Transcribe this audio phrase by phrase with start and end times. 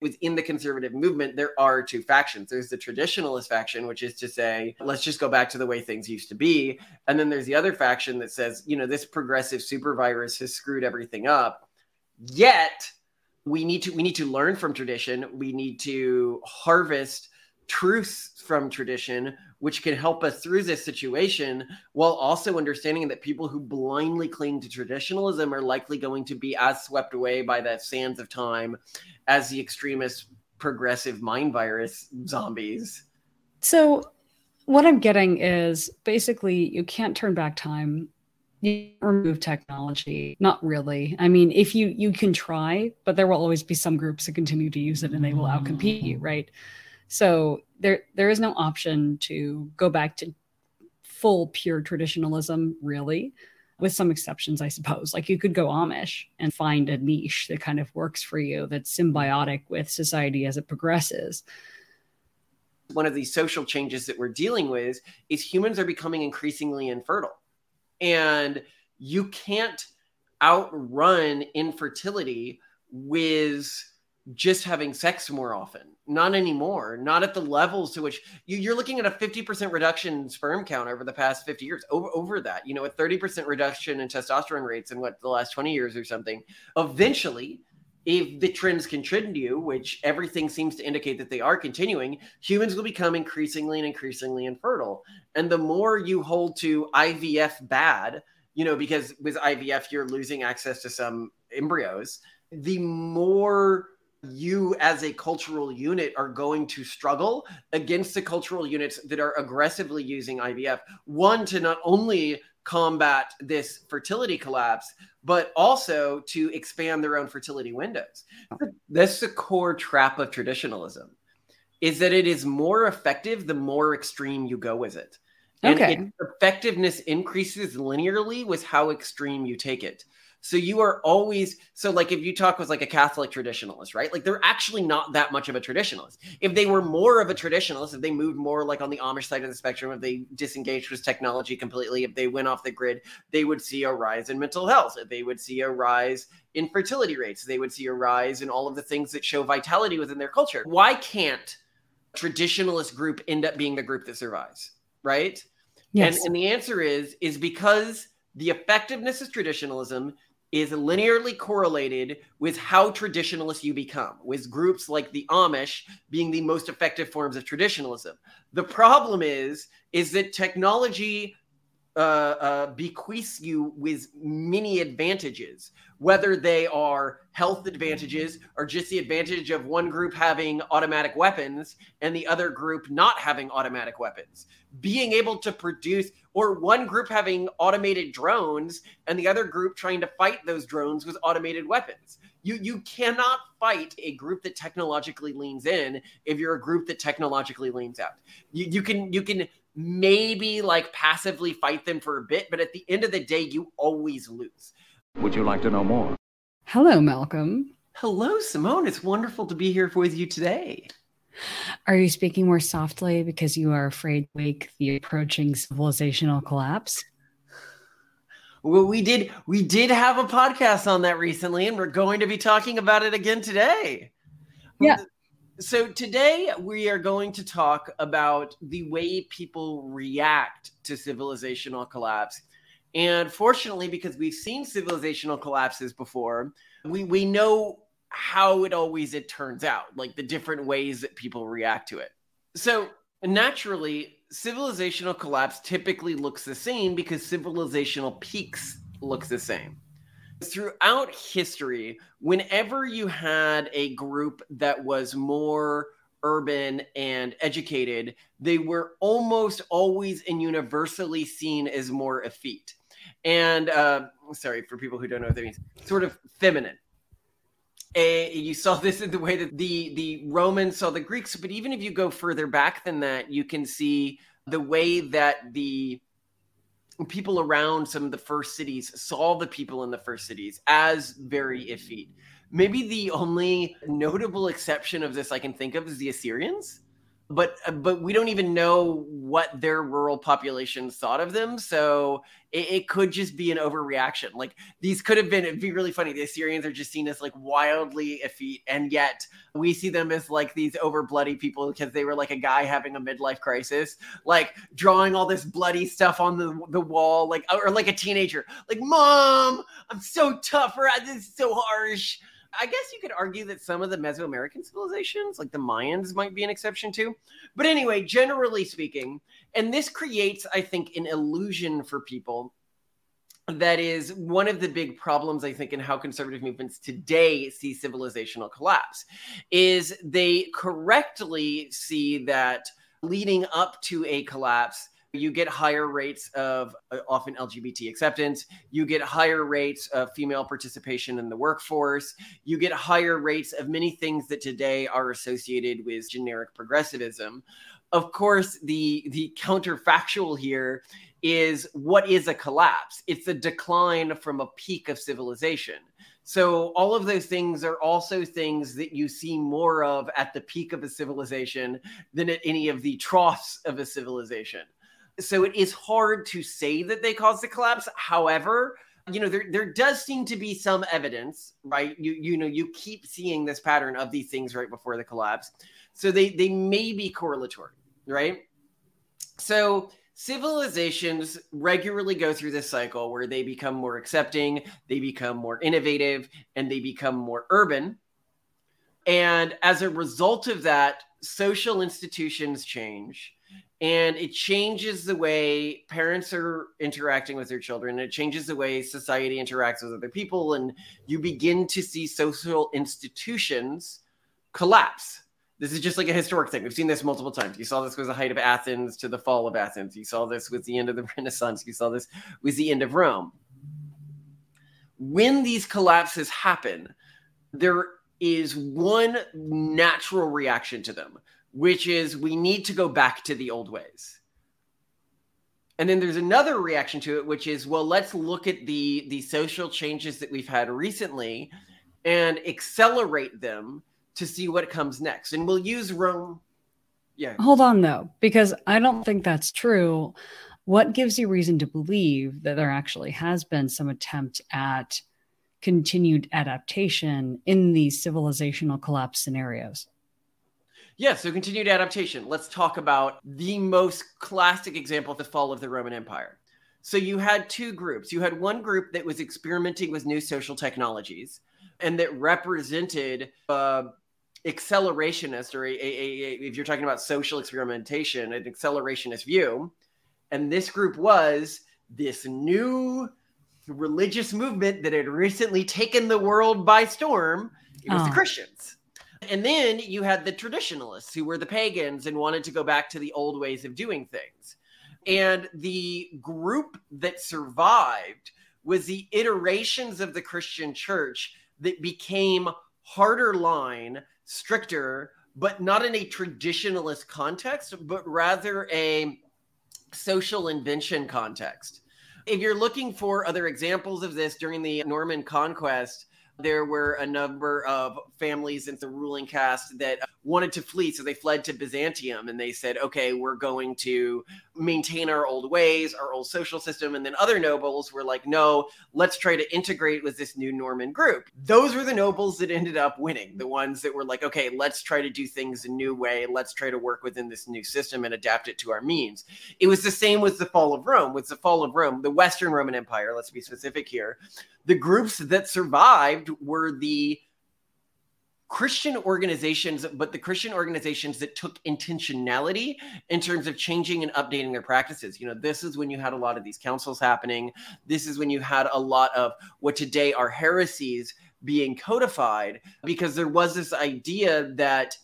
[0.00, 2.50] within the conservative movement, there are two factions.
[2.50, 5.80] There's the traditionalist faction, which is to say, let's just go back to the way
[5.80, 6.78] things used to be.
[7.06, 10.54] And then there's the other faction that says, you know, this progressive super virus has
[10.54, 11.68] screwed everything up.
[12.18, 12.90] Yet
[13.44, 15.26] we need to we need to learn from tradition.
[15.32, 17.29] We need to harvest
[17.70, 23.46] truths from tradition which can help us through this situation while also understanding that people
[23.46, 27.78] who blindly cling to traditionalism are likely going to be as swept away by the
[27.78, 28.76] sands of time
[29.28, 30.26] as the extremist
[30.58, 33.04] progressive mind virus zombies.
[33.60, 34.02] So,
[34.66, 38.08] what I'm getting is basically you can't turn back time.
[38.62, 40.36] You remove technology.
[40.40, 41.16] Not really.
[41.18, 44.34] I mean, if you you can try, but there will always be some groups that
[44.34, 46.50] continue to use it and they will outcompete you, right?
[47.12, 50.32] So there there is no option to go back to
[51.02, 53.34] full pure traditionalism, really,
[53.80, 55.12] with some exceptions, I suppose.
[55.12, 58.68] Like you could go Amish and find a niche that kind of works for you,
[58.68, 61.42] that's symbiotic with society as it progresses.
[62.92, 67.38] One of these social changes that we're dealing with is humans are becoming increasingly infertile.
[68.00, 68.62] And
[68.98, 69.84] you can't
[70.40, 72.60] outrun infertility
[72.92, 73.68] with
[74.34, 75.82] just having sex more often.
[76.06, 76.96] Not anymore.
[76.96, 80.64] Not at the levels to which you, are looking at a 50% reduction in sperm
[80.64, 81.84] count over the past 50 years.
[81.90, 85.52] Over, over that, you know, a 30% reduction in testosterone rates in what the last
[85.52, 86.42] 20 years or something.
[86.76, 87.60] Eventually,
[88.06, 92.82] if the trends continue, which everything seems to indicate that they are continuing, humans will
[92.82, 95.02] become increasingly and increasingly infertile.
[95.34, 98.22] And the more you hold to IVF bad,
[98.54, 102.20] you know, because with IVF, you're losing access to some embryos,
[102.52, 103.88] the more
[104.22, 109.32] you as a cultural unit are going to struggle against the cultural units that are
[109.38, 110.80] aggressively using IVF.
[111.06, 114.92] One, to not only combat this fertility collapse,
[115.24, 118.24] but also to expand their own fertility windows.
[118.88, 121.10] That's the core trap of traditionalism
[121.80, 125.18] is that it is more effective the more extreme you go with it.
[125.62, 125.92] And okay.
[125.94, 130.04] its effectiveness increases linearly with how extreme you take it.
[130.42, 134.12] So you are always so like if you talk with like a Catholic traditionalist, right?
[134.12, 136.18] Like they're actually not that much of a traditionalist.
[136.40, 139.26] If they were more of a traditionalist, if they moved more like on the Amish
[139.26, 142.70] side of the spectrum, if they disengaged with technology completely, if they went off the
[142.70, 144.96] grid, they would see a rise in mental health.
[145.08, 147.44] They would see a rise in fertility rates.
[147.44, 150.28] They would see a rise in all of the things that show vitality within their
[150.28, 150.62] culture.
[150.64, 151.56] Why can't
[152.16, 154.72] traditionalist group end up being the group that survives?
[155.02, 155.42] Right?
[155.92, 156.16] Yes.
[156.16, 160.14] And, and the answer is is because the effectiveness of traditionalism
[160.52, 166.40] is linearly correlated with how traditionalist you become, with groups like the Amish being the
[166.40, 168.18] most effective forms of traditionalism.
[168.52, 171.36] The problem is, is that technology
[171.96, 171.98] uh,
[172.40, 179.50] uh, bequeaths you with many advantages, whether they are health advantages or just the advantage
[179.50, 184.46] of one group having automatic weapons and the other group not having automatic weapons.
[184.80, 190.00] Being able to produce, or one group having automated drones and the other group trying
[190.00, 192.18] to fight those drones with automated weapons.
[192.42, 197.00] You, you cannot fight a group that technologically leans in if you're a group that
[197.00, 198.12] technologically leans out.
[198.52, 202.72] You, you can you can maybe like passively fight them for a bit, but at
[202.72, 204.72] the end of the day, you always lose.
[205.16, 206.16] Would you like to know more?
[206.64, 207.74] Hello, Malcolm.
[207.94, 208.86] Hello, Simone.
[208.86, 210.86] It's wonderful to be here with you today.
[211.86, 217.04] Are you speaking more softly because you are afraid to wake the approaching civilizational collapse?
[218.62, 222.26] Well, we did we did have a podcast on that recently, and we're going to
[222.26, 224.12] be talking about it again today.
[224.80, 224.98] Yeah.
[225.60, 232.40] So today we are going to talk about the way people react to civilizational collapse.
[232.94, 236.54] And fortunately, because we've seen civilizational collapses before,
[236.86, 241.46] we, we know how it always it turns out, like the different ways that people
[241.46, 242.12] react to it.
[242.56, 242.88] So
[243.22, 249.76] naturally, civilizational collapse typically looks the same because civilizational peaks look the same
[250.42, 255.88] throughout history, whenever you had a group that was more
[256.22, 262.74] urban and educated, they were almost always and universally seen as more effete.
[263.24, 266.78] And uh, sorry for people who don't know what that means, sort of feminine.
[267.96, 271.50] A, you saw this in the way that the the Romans saw the Greeks, but
[271.50, 276.00] even if you go further back than that, you can see the way that the
[277.06, 281.12] people around some of the first cities saw the people in the first cities as
[281.12, 282.10] very effete.
[282.50, 286.80] Maybe the only notable exception of this I can think of is the Assyrians.
[287.30, 291.58] But uh, but we don't even know what their rural populations thought of them.
[291.58, 294.34] So it, it, could just be an overreaction.
[294.34, 296.12] Like these could have been it'd be really funny.
[296.12, 299.24] The assyrians are just seen as like wildly effete and yet
[299.54, 302.64] we see them as like these over bloody people because they were like a guy
[302.64, 307.44] having a midlife crisis like drawing all this bloody stuff on the, the wall like
[307.64, 308.44] or like a teenager.
[308.68, 312.18] Like mom i'm so tough this is so harsh
[312.58, 316.34] I guess you could argue that some of the Mesoamerican civilizations, like the Mayans, might
[316.34, 317.14] be an exception too.
[317.56, 319.20] But anyway, generally speaking,
[319.54, 322.52] and this creates, I think, an illusion for people
[323.48, 327.74] that is one of the big problems i think in how conservative movements today see
[327.74, 329.04] civilizational collapse
[329.50, 332.68] is they correctly see that
[333.02, 338.46] leading up to a collapse you get higher rates of uh, often LGBT acceptance.
[338.70, 342.14] You get higher rates of female participation in the workforce.
[342.44, 347.42] You get higher rates of many things that today are associated with generic progressivism.
[347.92, 350.84] Of course, the the counterfactual here
[351.22, 353.02] is what is a collapse?
[353.08, 355.76] It's a decline from a peak of civilization.
[356.22, 360.42] So all of those things are also things that you see more of at the
[360.42, 361.80] peak of a civilization
[362.14, 364.60] than at any of the troughs of a civilization
[365.20, 367.88] so it is hard to say that they caused the collapse.
[367.96, 368.76] However,
[369.10, 371.98] you know there there does seem to be some evidence, right?
[371.98, 375.50] You you know you keep seeing this pattern of these things right before the collapse,
[375.94, 377.70] so they they may be correlatory,
[378.06, 378.42] right?
[379.38, 385.60] So civilizations regularly go through this cycle where they become more accepting, they become more
[385.62, 387.96] innovative, and they become more urban.
[389.06, 393.34] And as a result of that, social institutions change
[393.80, 397.98] and it changes the way parents are interacting with their children.
[397.98, 400.54] It changes the way society interacts with other people.
[400.54, 400.72] And
[401.06, 404.00] you begin to see social institutions
[404.52, 405.22] collapse.
[405.58, 406.62] This is just like a historic thing.
[406.62, 407.58] We've seen this multiple times.
[407.58, 409.96] You saw this with the height of athens to the fall of athens.
[409.96, 411.66] You saw this with the end of the renaissance.
[411.66, 412.06] You saw this
[412.42, 413.32] with the end of rome.
[414.98, 416.94] When these collapses happen
[417.52, 417.84] there
[418.20, 421.18] is one natural reaction to them
[421.52, 424.20] which is we need to go back to the old ways.
[425.78, 429.22] And then there's another reaction to it, which is, well, let's look at the the
[429.22, 431.50] social changes that we've had recently
[432.04, 433.82] and accelerate them
[434.16, 435.32] to see what comes next.
[435.32, 436.40] And we'll use Rome.
[437.16, 437.34] Yeah.
[437.38, 440.14] Hold on though, because I don't think that's true.
[440.64, 445.00] What gives you reason to believe that there actually has been some attempt at
[445.62, 449.86] continued adaptation in these civilizational collapse scenarios?
[451.00, 452.28] Yeah, so continued adaptation.
[452.28, 456.36] Let's talk about the most classic example of the fall of the Roman Empire.
[456.82, 458.12] So you had two groups.
[458.12, 461.40] You had one group that was experimenting with new social technologies
[461.80, 463.84] and that represented uh,
[464.44, 469.72] accelerationist, or a, a, a, if you're talking about social experimentation, an accelerationist view.
[470.30, 473.08] And this group was this new
[473.68, 477.52] religious movement that had recently taken the world by storm.
[477.86, 478.04] It was oh.
[478.04, 478.76] the Christians.
[479.28, 482.88] And then you had the traditionalists who were the pagans and wanted to go back
[482.90, 484.56] to the old ways of doing things.
[485.06, 488.30] And the group that survived
[488.64, 492.48] was the iterations of the Christian church that became
[492.82, 499.20] harder line, stricter, but not in a traditionalist context, but rather a
[499.92, 501.82] social invention context.
[502.26, 506.06] If you're looking for other examples of this during the Norman conquest,
[506.42, 510.92] there were a number of families in the ruling caste that uh, wanted to flee.
[510.92, 514.24] So they fled to Byzantium and they said, okay, we're going to
[514.56, 516.94] maintain our old ways, our old social system.
[516.94, 520.92] And then other nobles were like, no, let's try to integrate with this new Norman
[520.92, 521.30] group.
[521.44, 524.82] Those were the nobles that ended up winning, the ones that were like, okay, let's
[524.82, 526.26] try to do things a new way.
[526.30, 529.24] Let's try to work within this new system and adapt it to our means.
[529.58, 531.14] It was the same with the fall of Rome.
[531.14, 534.18] With the fall of Rome, the Western Roman Empire, let's be specific here,
[534.66, 537.18] the groups that survived were the
[538.50, 542.74] Christian organizations, but the Christian organizations that took intentionality
[543.08, 545.20] in terms of changing and updating their practices.
[545.20, 547.52] You know, this is when you had a lot of these councils happening.
[547.86, 553.14] This is when you had a lot of what today are heresies being codified because
[553.14, 554.96] there was this idea that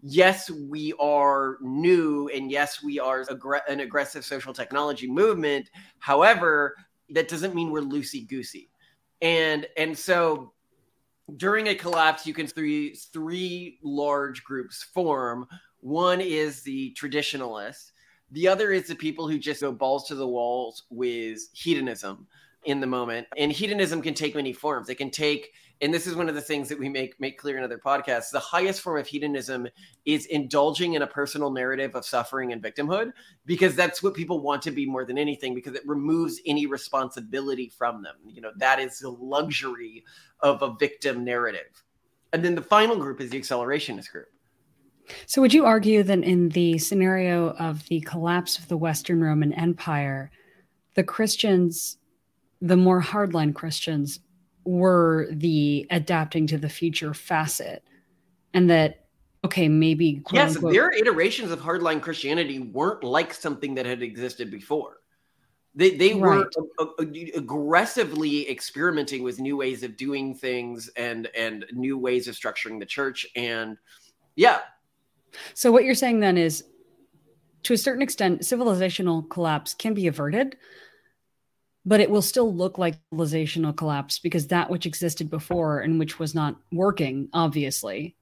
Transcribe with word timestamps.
yes, 0.00 0.50
we 0.50 0.94
are 0.98 1.58
new 1.60 2.30
and 2.34 2.50
yes, 2.50 2.82
we 2.82 2.98
are 2.98 3.26
an 3.68 3.80
aggressive 3.80 4.24
social 4.24 4.54
technology 4.54 5.10
movement. 5.10 5.68
However, 5.98 6.74
that 7.10 7.28
doesn't 7.28 7.54
mean 7.54 7.70
we're 7.70 7.82
loosey 7.82 8.26
goosey. 8.26 8.70
And 9.20 9.66
and 9.76 9.96
so 9.96 10.53
during 11.36 11.68
a 11.68 11.74
collapse, 11.74 12.26
you 12.26 12.34
can 12.34 12.46
three 12.46 12.94
three 12.94 13.78
large 13.82 14.44
groups 14.44 14.82
form. 14.82 15.46
One 15.80 16.20
is 16.20 16.62
the 16.62 16.90
traditionalists. 16.92 17.92
The 18.30 18.48
other 18.48 18.72
is 18.72 18.88
the 18.88 18.94
people 18.94 19.28
who 19.28 19.38
just 19.38 19.60
go 19.60 19.72
balls 19.72 20.08
to 20.08 20.14
the 20.14 20.26
walls 20.26 20.84
with 20.90 21.40
hedonism 21.52 22.26
in 22.64 22.80
the 22.80 22.86
moment. 22.86 23.26
And 23.36 23.52
hedonism 23.52 24.02
can 24.02 24.14
take 24.14 24.34
many 24.34 24.52
forms. 24.52 24.88
It 24.88 24.96
can 24.96 25.10
take 25.10 25.52
and 25.80 25.92
this 25.92 26.06
is 26.06 26.14
one 26.14 26.28
of 26.28 26.34
the 26.34 26.40
things 26.40 26.68
that 26.68 26.78
we 26.78 26.88
make 26.88 27.18
make 27.20 27.38
clear 27.38 27.58
in 27.58 27.64
other 27.64 27.78
podcasts 27.78 28.30
the 28.30 28.40
highest 28.40 28.80
form 28.80 28.98
of 28.98 29.06
hedonism 29.06 29.66
is 30.04 30.26
indulging 30.26 30.94
in 30.94 31.02
a 31.02 31.06
personal 31.06 31.50
narrative 31.50 31.94
of 31.94 32.04
suffering 32.04 32.52
and 32.52 32.62
victimhood 32.62 33.12
because 33.46 33.74
that's 33.74 34.02
what 34.02 34.14
people 34.14 34.40
want 34.40 34.62
to 34.62 34.70
be 34.70 34.86
more 34.86 35.04
than 35.04 35.18
anything 35.18 35.54
because 35.54 35.74
it 35.74 35.86
removes 35.86 36.40
any 36.46 36.66
responsibility 36.66 37.68
from 37.68 38.02
them 38.02 38.14
you 38.26 38.40
know 38.40 38.52
that 38.56 38.78
is 38.78 38.98
the 38.98 39.10
luxury 39.10 40.04
of 40.40 40.62
a 40.62 40.74
victim 40.78 41.24
narrative 41.24 41.82
and 42.32 42.44
then 42.44 42.54
the 42.54 42.62
final 42.62 42.96
group 42.96 43.20
is 43.20 43.30
the 43.30 43.40
accelerationist 43.40 44.10
group 44.10 44.28
so 45.26 45.42
would 45.42 45.52
you 45.52 45.66
argue 45.66 46.02
that 46.02 46.20
in 46.20 46.48
the 46.50 46.78
scenario 46.78 47.50
of 47.50 47.84
the 47.88 48.00
collapse 48.00 48.58
of 48.58 48.68
the 48.68 48.76
western 48.76 49.20
roman 49.22 49.52
empire 49.54 50.30
the 50.94 51.04
christians 51.04 51.98
the 52.64 52.76
more 52.76 53.00
hardline 53.00 53.54
christians 53.54 54.20
were 54.64 55.28
the 55.30 55.86
adapting 55.90 56.46
to 56.46 56.56
the 56.56 56.68
future 56.68 57.12
facet. 57.12 57.84
And 58.54 58.70
that 58.70 59.06
okay 59.44 59.68
maybe 59.68 60.22
yes 60.32 60.56
unquote, 60.56 60.72
their 60.72 60.90
iterations 60.90 61.50
of 61.50 61.60
hardline 61.60 62.00
christianity 62.00 62.60
weren't 62.60 63.04
like 63.04 63.34
something 63.34 63.74
that 63.74 63.84
had 63.84 64.02
existed 64.02 64.50
before. 64.50 64.98
They, 65.74 65.96
they 65.96 66.14
right. 66.14 66.46
were 66.56 67.06
aggressively 67.34 68.48
experimenting 68.48 69.24
with 69.24 69.40
new 69.40 69.56
ways 69.56 69.82
of 69.82 69.96
doing 69.96 70.34
things 70.34 70.88
and 70.96 71.28
and 71.36 71.66
new 71.72 71.98
ways 71.98 72.28
of 72.28 72.36
structuring 72.36 72.78
the 72.78 72.86
church. 72.86 73.26
And 73.36 73.76
yeah. 74.36 74.60
So 75.52 75.72
what 75.72 75.84
you're 75.84 75.96
saying 75.96 76.20
then 76.20 76.38
is 76.38 76.64
to 77.64 77.74
a 77.74 77.78
certain 77.78 78.02
extent 78.02 78.42
civilizational 78.42 79.28
collapse 79.28 79.74
can 79.74 79.94
be 79.94 80.06
averted 80.06 80.56
but 81.84 82.00
it 82.00 82.10
will 82.10 82.22
still 82.22 82.52
look 82.54 82.78
like 82.78 82.96
civilizational 83.12 83.76
collapse 83.76 84.18
because 84.18 84.48
that 84.48 84.70
which 84.70 84.86
existed 84.86 85.28
before 85.28 85.80
and 85.80 85.98
which 85.98 86.18
was 86.18 86.34
not 86.34 86.56
working, 86.72 87.28
obviously, 87.32 88.16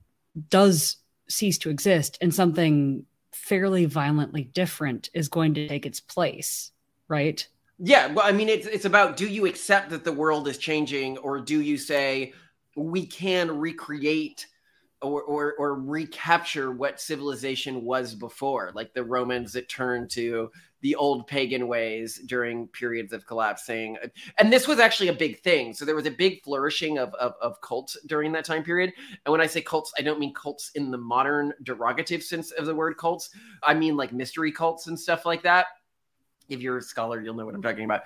does 0.48 0.96
cease 1.28 1.58
to 1.58 1.70
exist, 1.70 2.18
and 2.20 2.34
something 2.34 3.06
fairly 3.32 3.84
violently 3.86 4.44
different 4.44 5.10
is 5.14 5.28
going 5.28 5.54
to 5.54 5.68
take 5.68 5.86
its 5.86 6.00
place, 6.00 6.72
right? 7.08 7.46
Yeah, 7.78 8.12
well, 8.12 8.26
I 8.26 8.32
mean, 8.32 8.48
it's 8.48 8.66
it's 8.66 8.84
about 8.84 9.16
do 9.16 9.26
you 9.26 9.46
accept 9.46 9.90
that 9.90 10.04
the 10.04 10.12
world 10.12 10.48
is 10.48 10.58
changing, 10.58 11.18
or 11.18 11.40
do 11.40 11.60
you 11.60 11.76
say 11.76 12.32
we 12.76 13.06
can 13.06 13.58
recreate 13.58 14.46
or, 15.02 15.22
or, 15.22 15.54
or 15.58 15.74
recapture 15.74 16.70
what 16.70 17.00
civilization 17.00 17.82
was 17.82 18.14
before, 18.14 18.70
like 18.74 18.94
the 18.94 19.04
Romans 19.04 19.52
that 19.52 19.68
turned 19.68 20.10
to 20.10 20.50
the 20.82 20.96
old 20.96 21.26
pagan 21.26 21.68
ways 21.68 22.20
during 22.26 22.66
periods 22.68 23.12
of 23.12 23.24
collapsing. 23.24 23.96
And 24.38 24.52
this 24.52 24.66
was 24.66 24.80
actually 24.80 25.08
a 25.08 25.12
big 25.12 25.40
thing. 25.40 25.72
So 25.72 25.84
there 25.84 25.94
was 25.94 26.06
a 26.06 26.10
big 26.10 26.42
flourishing 26.42 26.98
of, 26.98 27.14
of, 27.14 27.34
of 27.40 27.60
cults 27.60 27.96
during 28.06 28.32
that 28.32 28.44
time 28.44 28.64
period. 28.64 28.92
And 29.24 29.32
when 29.32 29.40
I 29.40 29.46
say 29.46 29.62
cults, 29.62 29.92
I 29.96 30.02
don't 30.02 30.18
mean 30.18 30.34
cults 30.34 30.72
in 30.74 30.90
the 30.90 30.98
modern 30.98 31.52
derogative 31.62 32.22
sense 32.22 32.50
of 32.50 32.66
the 32.66 32.74
word 32.74 32.98
cults. 32.98 33.30
I 33.62 33.74
mean 33.74 33.96
like 33.96 34.12
mystery 34.12 34.50
cults 34.50 34.88
and 34.88 34.98
stuff 34.98 35.24
like 35.24 35.42
that. 35.44 35.66
If 36.48 36.60
you're 36.60 36.78
a 36.78 36.82
scholar, 36.82 37.20
you'll 37.20 37.34
know 37.34 37.46
what 37.46 37.54
I'm 37.54 37.62
talking 37.62 37.84
about. 37.84 38.02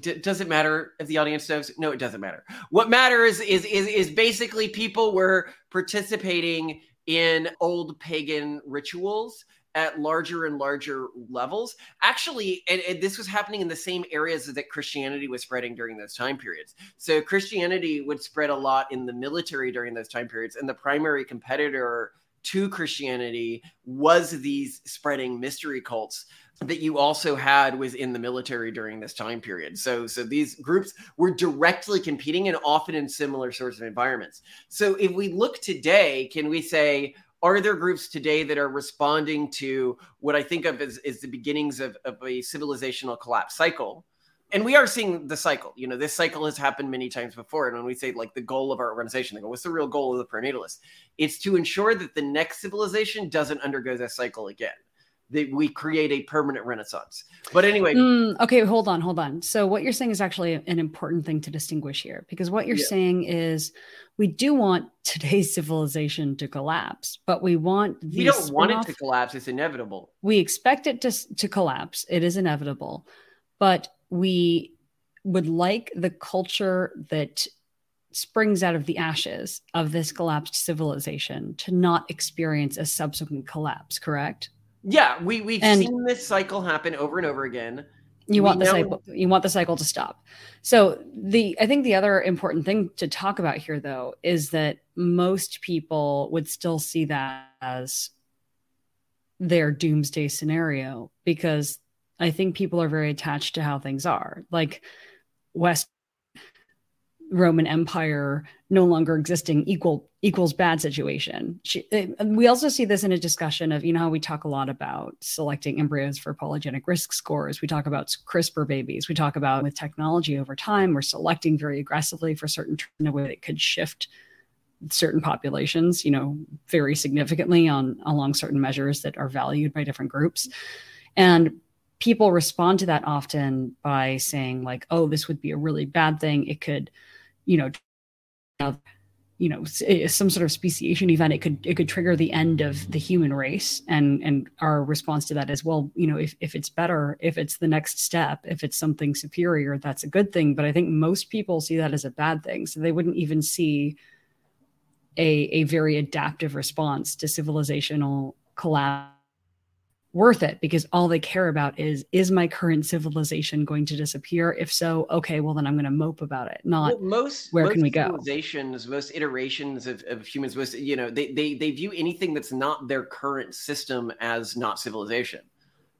D- 0.00 0.18
does 0.18 0.42
it 0.42 0.48
matter 0.48 0.92
if 1.00 1.06
the 1.06 1.16
audience 1.16 1.48
knows? 1.48 1.72
No, 1.78 1.90
it 1.90 1.96
doesn't 1.98 2.20
matter. 2.20 2.44
What 2.68 2.90
matters 2.90 3.40
is 3.40 3.64
is 3.64 3.86
is 3.86 4.10
basically 4.10 4.68
people 4.68 5.14
were 5.14 5.48
participating 5.70 6.82
in 7.06 7.48
old 7.60 7.98
pagan 7.98 8.60
rituals 8.66 9.46
at 9.74 9.98
larger 9.98 10.44
and 10.44 10.58
larger 10.58 11.08
levels. 11.30 11.76
Actually, 12.02 12.62
and, 12.68 12.80
and, 12.88 13.00
this 13.00 13.18
was 13.18 13.26
happening 13.26 13.60
in 13.60 13.68
the 13.68 13.76
same 13.76 14.04
areas 14.12 14.46
that 14.46 14.68
Christianity 14.68 15.28
was 15.28 15.42
spreading 15.42 15.74
during 15.74 15.96
those 15.96 16.14
time 16.14 16.38
periods. 16.38 16.74
So 16.96 17.20
Christianity 17.20 18.00
would 18.00 18.22
spread 18.22 18.50
a 18.50 18.54
lot 18.54 18.86
in 18.90 19.04
the 19.06 19.12
military 19.12 19.72
during 19.72 19.94
those 19.94 20.08
time 20.08 20.28
periods, 20.28 20.56
and 20.56 20.68
the 20.68 20.74
primary 20.74 21.24
competitor 21.24 22.12
to 22.44 22.68
Christianity 22.68 23.62
was 23.84 24.30
these 24.42 24.80
spreading 24.84 25.40
mystery 25.40 25.80
cults 25.80 26.26
that 26.60 26.80
you 26.80 26.98
also 26.98 27.34
had 27.34 27.76
was 27.78 27.94
in 27.94 28.12
the 28.12 28.18
military 28.18 28.70
during 28.70 29.00
this 29.00 29.14
time 29.14 29.40
period. 29.40 29.78
So 29.78 30.06
so 30.06 30.22
these 30.22 30.54
groups 30.56 30.94
were 31.16 31.34
directly 31.34 32.00
competing 32.00 32.48
and 32.48 32.56
often 32.64 32.94
in 32.94 33.08
similar 33.08 33.50
sorts 33.50 33.78
of 33.78 33.86
environments. 33.86 34.42
So 34.68 34.94
if 34.94 35.10
we 35.10 35.28
look 35.28 35.60
today, 35.60 36.28
can 36.32 36.48
we 36.48 36.62
say 36.62 37.14
are 37.44 37.60
there 37.60 37.76
groups 37.76 38.08
today 38.08 38.42
that 38.42 38.58
are 38.58 38.68
responding 38.68 39.50
to 39.52 39.96
what 40.18 40.34
I 40.34 40.42
think 40.42 40.64
of 40.64 40.80
as, 40.80 40.98
as 41.06 41.20
the 41.20 41.28
beginnings 41.28 41.78
of, 41.78 41.96
of 42.04 42.14
a 42.22 42.40
civilizational 42.40 43.20
collapse 43.20 43.54
cycle? 43.54 44.04
and 44.54 44.64
we 44.64 44.76
are 44.76 44.86
seeing 44.86 45.26
the 45.26 45.36
cycle. 45.36 45.72
You 45.74 45.88
know, 45.88 45.96
this 45.96 46.12
cycle 46.12 46.44
has 46.44 46.56
happened 46.56 46.88
many 46.88 47.08
times 47.08 47.34
before. 47.34 47.66
And 47.66 47.76
when 47.76 47.84
we 47.84 47.94
say 47.94 48.12
like 48.12 48.34
the 48.34 48.40
goal 48.40 48.70
of 48.70 48.78
our 48.78 48.92
organization, 48.92 49.34
they 49.34 49.40
go, 49.40 49.48
what's 49.48 49.64
the 49.64 49.70
real 49.70 49.88
goal 49.88 50.12
of 50.12 50.18
the 50.18 50.26
pronatalist? 50.26 50.78
It's 51.18 51.38
to 51.40 51.56
ensure 51.56 51.94
that 51.96 52.14
the 52.14 52.22
next 52.22 52.60
civilization 52.60 53.28
doesn't 53.28 53.60
undergo 53.62 53.96
this 53.96 54.14
cycle 54.14 54.48
again. 54.48 54.70
That 55.30 55.50
we 55.52 55.68
create 55.68 56.12
a 56.12 56.22
permanent 56.22 56.66
renaissance. 56.66 57.24
But 57.52 57.64
anyway. 57.64 57.94
Mm, 57.94 58.38
okay, 58.40 58.60
hold 58.60 58.88
on, 58.88 59.00
hold 59.00 59.18
on. 59.18 59.42
So 59.42 59.66
what 59.66 59.82
you're 59.82 59.92
saying 59.92 60.10
is 60.10 60.20
actually 60.20 60.54
an 60.54 60.78
important 60.78 61.24
thing 61.24 61.40
to 61.42 61.50
distinguish 61.50 62.02
here, 62.02 62.26
because 62.28 62.50
what 62.50 62.66
you're 62.66 62.76
yeah. 62.76 62.86
saying 62.86 63.24
is 63.24 63.72
we 64.18 64.26
do 64.26 64.54
want 64.54 64.90
today's 65.04 65.54
civilization 65.54 66.36
to 66.36 66.48
collapse, 66.48 67.18
but 67.26 67.42
we 67.42 67.56
want 67.56 67.96
we 68.02 68.24
don't 68.24 68.52
want 68.52 68.70
it 68.70 68.82
to 68.82 68.94
collapse. 68.94 69.34
It's 69.34 69.48
inevitable. 69.48 70.12
We 70.22 70.38
expect 70.38 70.86
it 70.86 71.00
to 71.02 71.34
to 71.36 71.48
collapse. 71.48 72.04
It 72.08 72.22
is 72.22 72.36
inevitable, 72.36 73.06
but 73.58 73.88
we 74.10 74.74
would 75.24 75.46
like 75.46 75.90
the 75.96 76.10
culture 76.10 76.92
that 77.08 77.46
springs 78.12 78.62
out 78.62 78.74
of 78.74 78.86
the 78.86 78.98
ashes 78.98 79.60
of 79.74 79.90
this 79.90 80.12
collapsed 80.12 80.54
civilization 80.54 81.54
to 81.56 81.72
not 81.72 82.08
experience 82.10 82.76
a 82.76 82.86
subsequent 82.86 83.46
collapse, 83.46 83.98
correct? 83.98 84.50
Yeah, 84.84 85.22
we 85.22 85.40
we've 85.40 85.62
and 85.62 85.80
seen 85.80 86.04
this 86.04 86.26
cycle 86.26 86.60
happen 86.60 86.94
over 86.94 87.18
and 87.18 87.26
over 87.26 87.44
again. 87.44 87.86
You 88.26 88.42
want 88.42 88.58
the 88.58 88.66
cycle 88.66 89.02
you 89.06 89.28
want 89.28 89.42
the 89.42 89.48
cycle 89.48 89.76
to 89.76 89.84
stop. 89.84 90.24
So 90.62 91.02
the 91.14 91.56
I 91.60 91.66
think 91.66 91.84
the 91.84 91.94
other 91.94 92.22
important 92.22 92.64
thing 92.64 92.90
to 92.96 93.08
talk 93.08 93.38
about 93.38 93.56
here 93.58 93.80
though 93.80 94.14
is 94.22 94.50
that 94.50 94.78
most 94.96 95.60
people 95.60 96.30
would 96.32 96.48
still 96.48 96.78
see 96.78 97.06
that 97.06 97.48
as 97.60 98.10
their 99.40 99.70
doomsday 99.70 100.28
scenario 100.28 101.10
because 101.24 101.78
I 102.18 102.30
think 102.30 102.54
people 102.54 102.80
are 102.80 102.88
very 102.88 103.10
attached 103.10 103.56
to 103.56 103.62
how 103.62 103.78
things 103.78 104.06
are. 104.06 104.44
Like 104.50 104.82
West 105.52 105.88
Roman 107.30 107.66
Empire 107.66 108.44
no 108.70 108.84
longer 108.84 109.16
existing 109.16 109.64
equal 109.66 110.08
equals 110.22 110.52
bad 110.52 110.80
situation. 110.80 111.60
She, 111.64 111.86
eh, 111.92 112.06
we 112.24 112.46
also 112.46 112.68
see 112.68 112.84
this 112.84 113.04
in 113.04 113.12
a 113.12 113.18
discussion 113.18 113.72
of 113.72 113.84
you 113.84 113.92
know 113.92 114.00
how 114.00 114.08
we 114.08 114.20
talk 114.20 114.44
a 114.44 114.48
lot 114.48 114.68
about 114.68 115.16
selecting 115.20 115.78
embryos 115.80 116.18
for 116.18 116.34
polygenic 116.34 116.82
risk 116.86 117.12
scores. 117.12 117.60
We 117.60 117.68
talk 117.68 117.86
about 117.86 118.14
CRISPR 118.26 118.66
babies. 118.66 119.08
We 119.08 119.14
talk 119.14 119.36
about 119.36 119.62
with 119.62 119.74
technology 119.74 120.38
over 120.38 120.54
time 120.54 120.94
we're 120.94 121.02
selecting 121.02 121.58
very 121.58 121.80
aggressively 121.80 122.34
for 122.34 122.48
certain 122.48 122.76
in 123.00 123.06
a 123.06 123.12
way 123.12 123.28
that 123.28 123.42
could 123.42 123.60
shift 123.60 124.08
certain 124.90 125.20
populations, 125.20 126.04
you 126.04 126.10
know, 126.10 126.38
very 126.68 126.94
significantly 126.94 127.68
on 127.68 127.98
along 128.04 128.34
certain 128.34 128.60
measures 128.60 129.02
that 129.02 129.16
are 129.16 129.28
valued 129.28 129.72
by 129.72 129.84
different 129.84 130.10
groups. 130.10 130.48
And 131.16 131.60
people 132.00 132.32
respond 132.32 132.80
to 132.80 132.86
that 132.86 133.06
often 133.06 133.74
by 133.82 134.16
saying 134.16 134.62
like 134.62 134.86
oh 134.90 135.06
this 135.06 135.28
would 135.28 135.40
be 135.40 135.52
a 135.52 135.56
really 135.56 135.84
bad 135.84 136.20
thing 136.20 136.46
it 136.46 136.60
could 136.60 136.90
you 137.46 137.56
know 137.56 137.70
you 139.38 139.48
know 139.48 139.64
eh, 139.86 140.06
some 140.06 140.30
sort 140.30 140.44
of 140.44 140.52
speciation 140.52 141.10
event 141.10 141.32
it 141.32 141.38
could 141.38 141.58
it 141.66 141.76
could 141.76 141.88
trigger 141.88 142.14
the 142.14 142.32
end 142.32 142.60
of 142.60 142.90
the 142.90 142.98
human 142.98 143.32
race 143.32 143.82
and 143.88 144.22
and 144.22 144.48
our 144.60 144.84
response 144.84 145.24
to 145.24 145.34
that 145.34 145.50
is 145.50 145.64
well 145.64 145.90
you 145.94 146.06
know 146.06 146.16
if, 146.16 146.34
if 146.40 146.54
it's 146.54 146.68
better 146.68 147.16
if 147.20 147.36
it's 147.36 147.58
the 147.58 147.66
next 147.66 147.98
step 147.98 148.40
if 148.44 148.62
it's 148.62 148.76
something 148.76 149.14
superior 149.14 149.76
that's 149.78 150.04
a 150.04 150.08
good 150.08 150.32
thing. 150.32 150.54
But 150.54 150.64
i 150.64 150.72
think 150.72 150.88
most 150.88 151.30
people 151.30 151.60
see 151.60 151.76
that 151.76 151.92
as 151.92 152.04
a 152.04 152.10
bad 152.10 152.42
thing. 152.44 152.66
So 152.66 152.80
they 152.80 152.92
wouldn't 152.92 153.16
even 153.16 153.42
see 153.42 153.96
a 155.16 155.28
a 155.60 155.64
very 155.64 155.96
adaptive 155.96 156.54
response 156.54 157.16
to 157.16 157.26
civilizational 157.26 158.34
collapse 158.56 159.13
worth 160.14 160.42
it 160.42 160.58
because 160.60 160.86
all 160.92 161.08
they 161.08 161.18
care 161.18 161.48
about 161.48 161.78
is 161.78 162.04
is 162.12 162.30
my 162.30 162.46
current 162.46 162.86
civilization 162.86 163.64
going 163.64 163.84
to 163.86 163.96
disappear? 163.96 164.52
If 164.58 164.72
so 164.72 165.06
okay 165.10 165.40
well 165.40 165.54
then 165.54 165.66
i'm 165.66 165.74
going 165.74 165.84
to 165.84 165.90
mope 165.90 166.20
about 166.20 166.50
it 166.50 166.60
not 166.64 167.00
well, 167.00 167.00
most 167.00 167.52
where 167.52 167.64
most 167.64 167.74
can 167.74 167.82
we 167.82 167.90
go? 167.90 168.04
civilizations 168.04 168.86
most 168.86 169.12
iterations 169.14 169.86
of, 169.86 170.02
of 170.08 170.26
humans 170.26 170.56
most 170.56 170.74
you 170.74 170.96
know 170.96 171.10
they, 171.10 171.32
they 171.32 171.54
they 171.54 171.70
view 171.70 171.92
anything 171.94 172.34
that's 172.34 172.52
not 172.52 172.88
their 172.88 173.04
current 173.04 173.54
system 173.54 174.12
as 174.20 174.56
not 174.56 174.78
civilization 174.78 175.40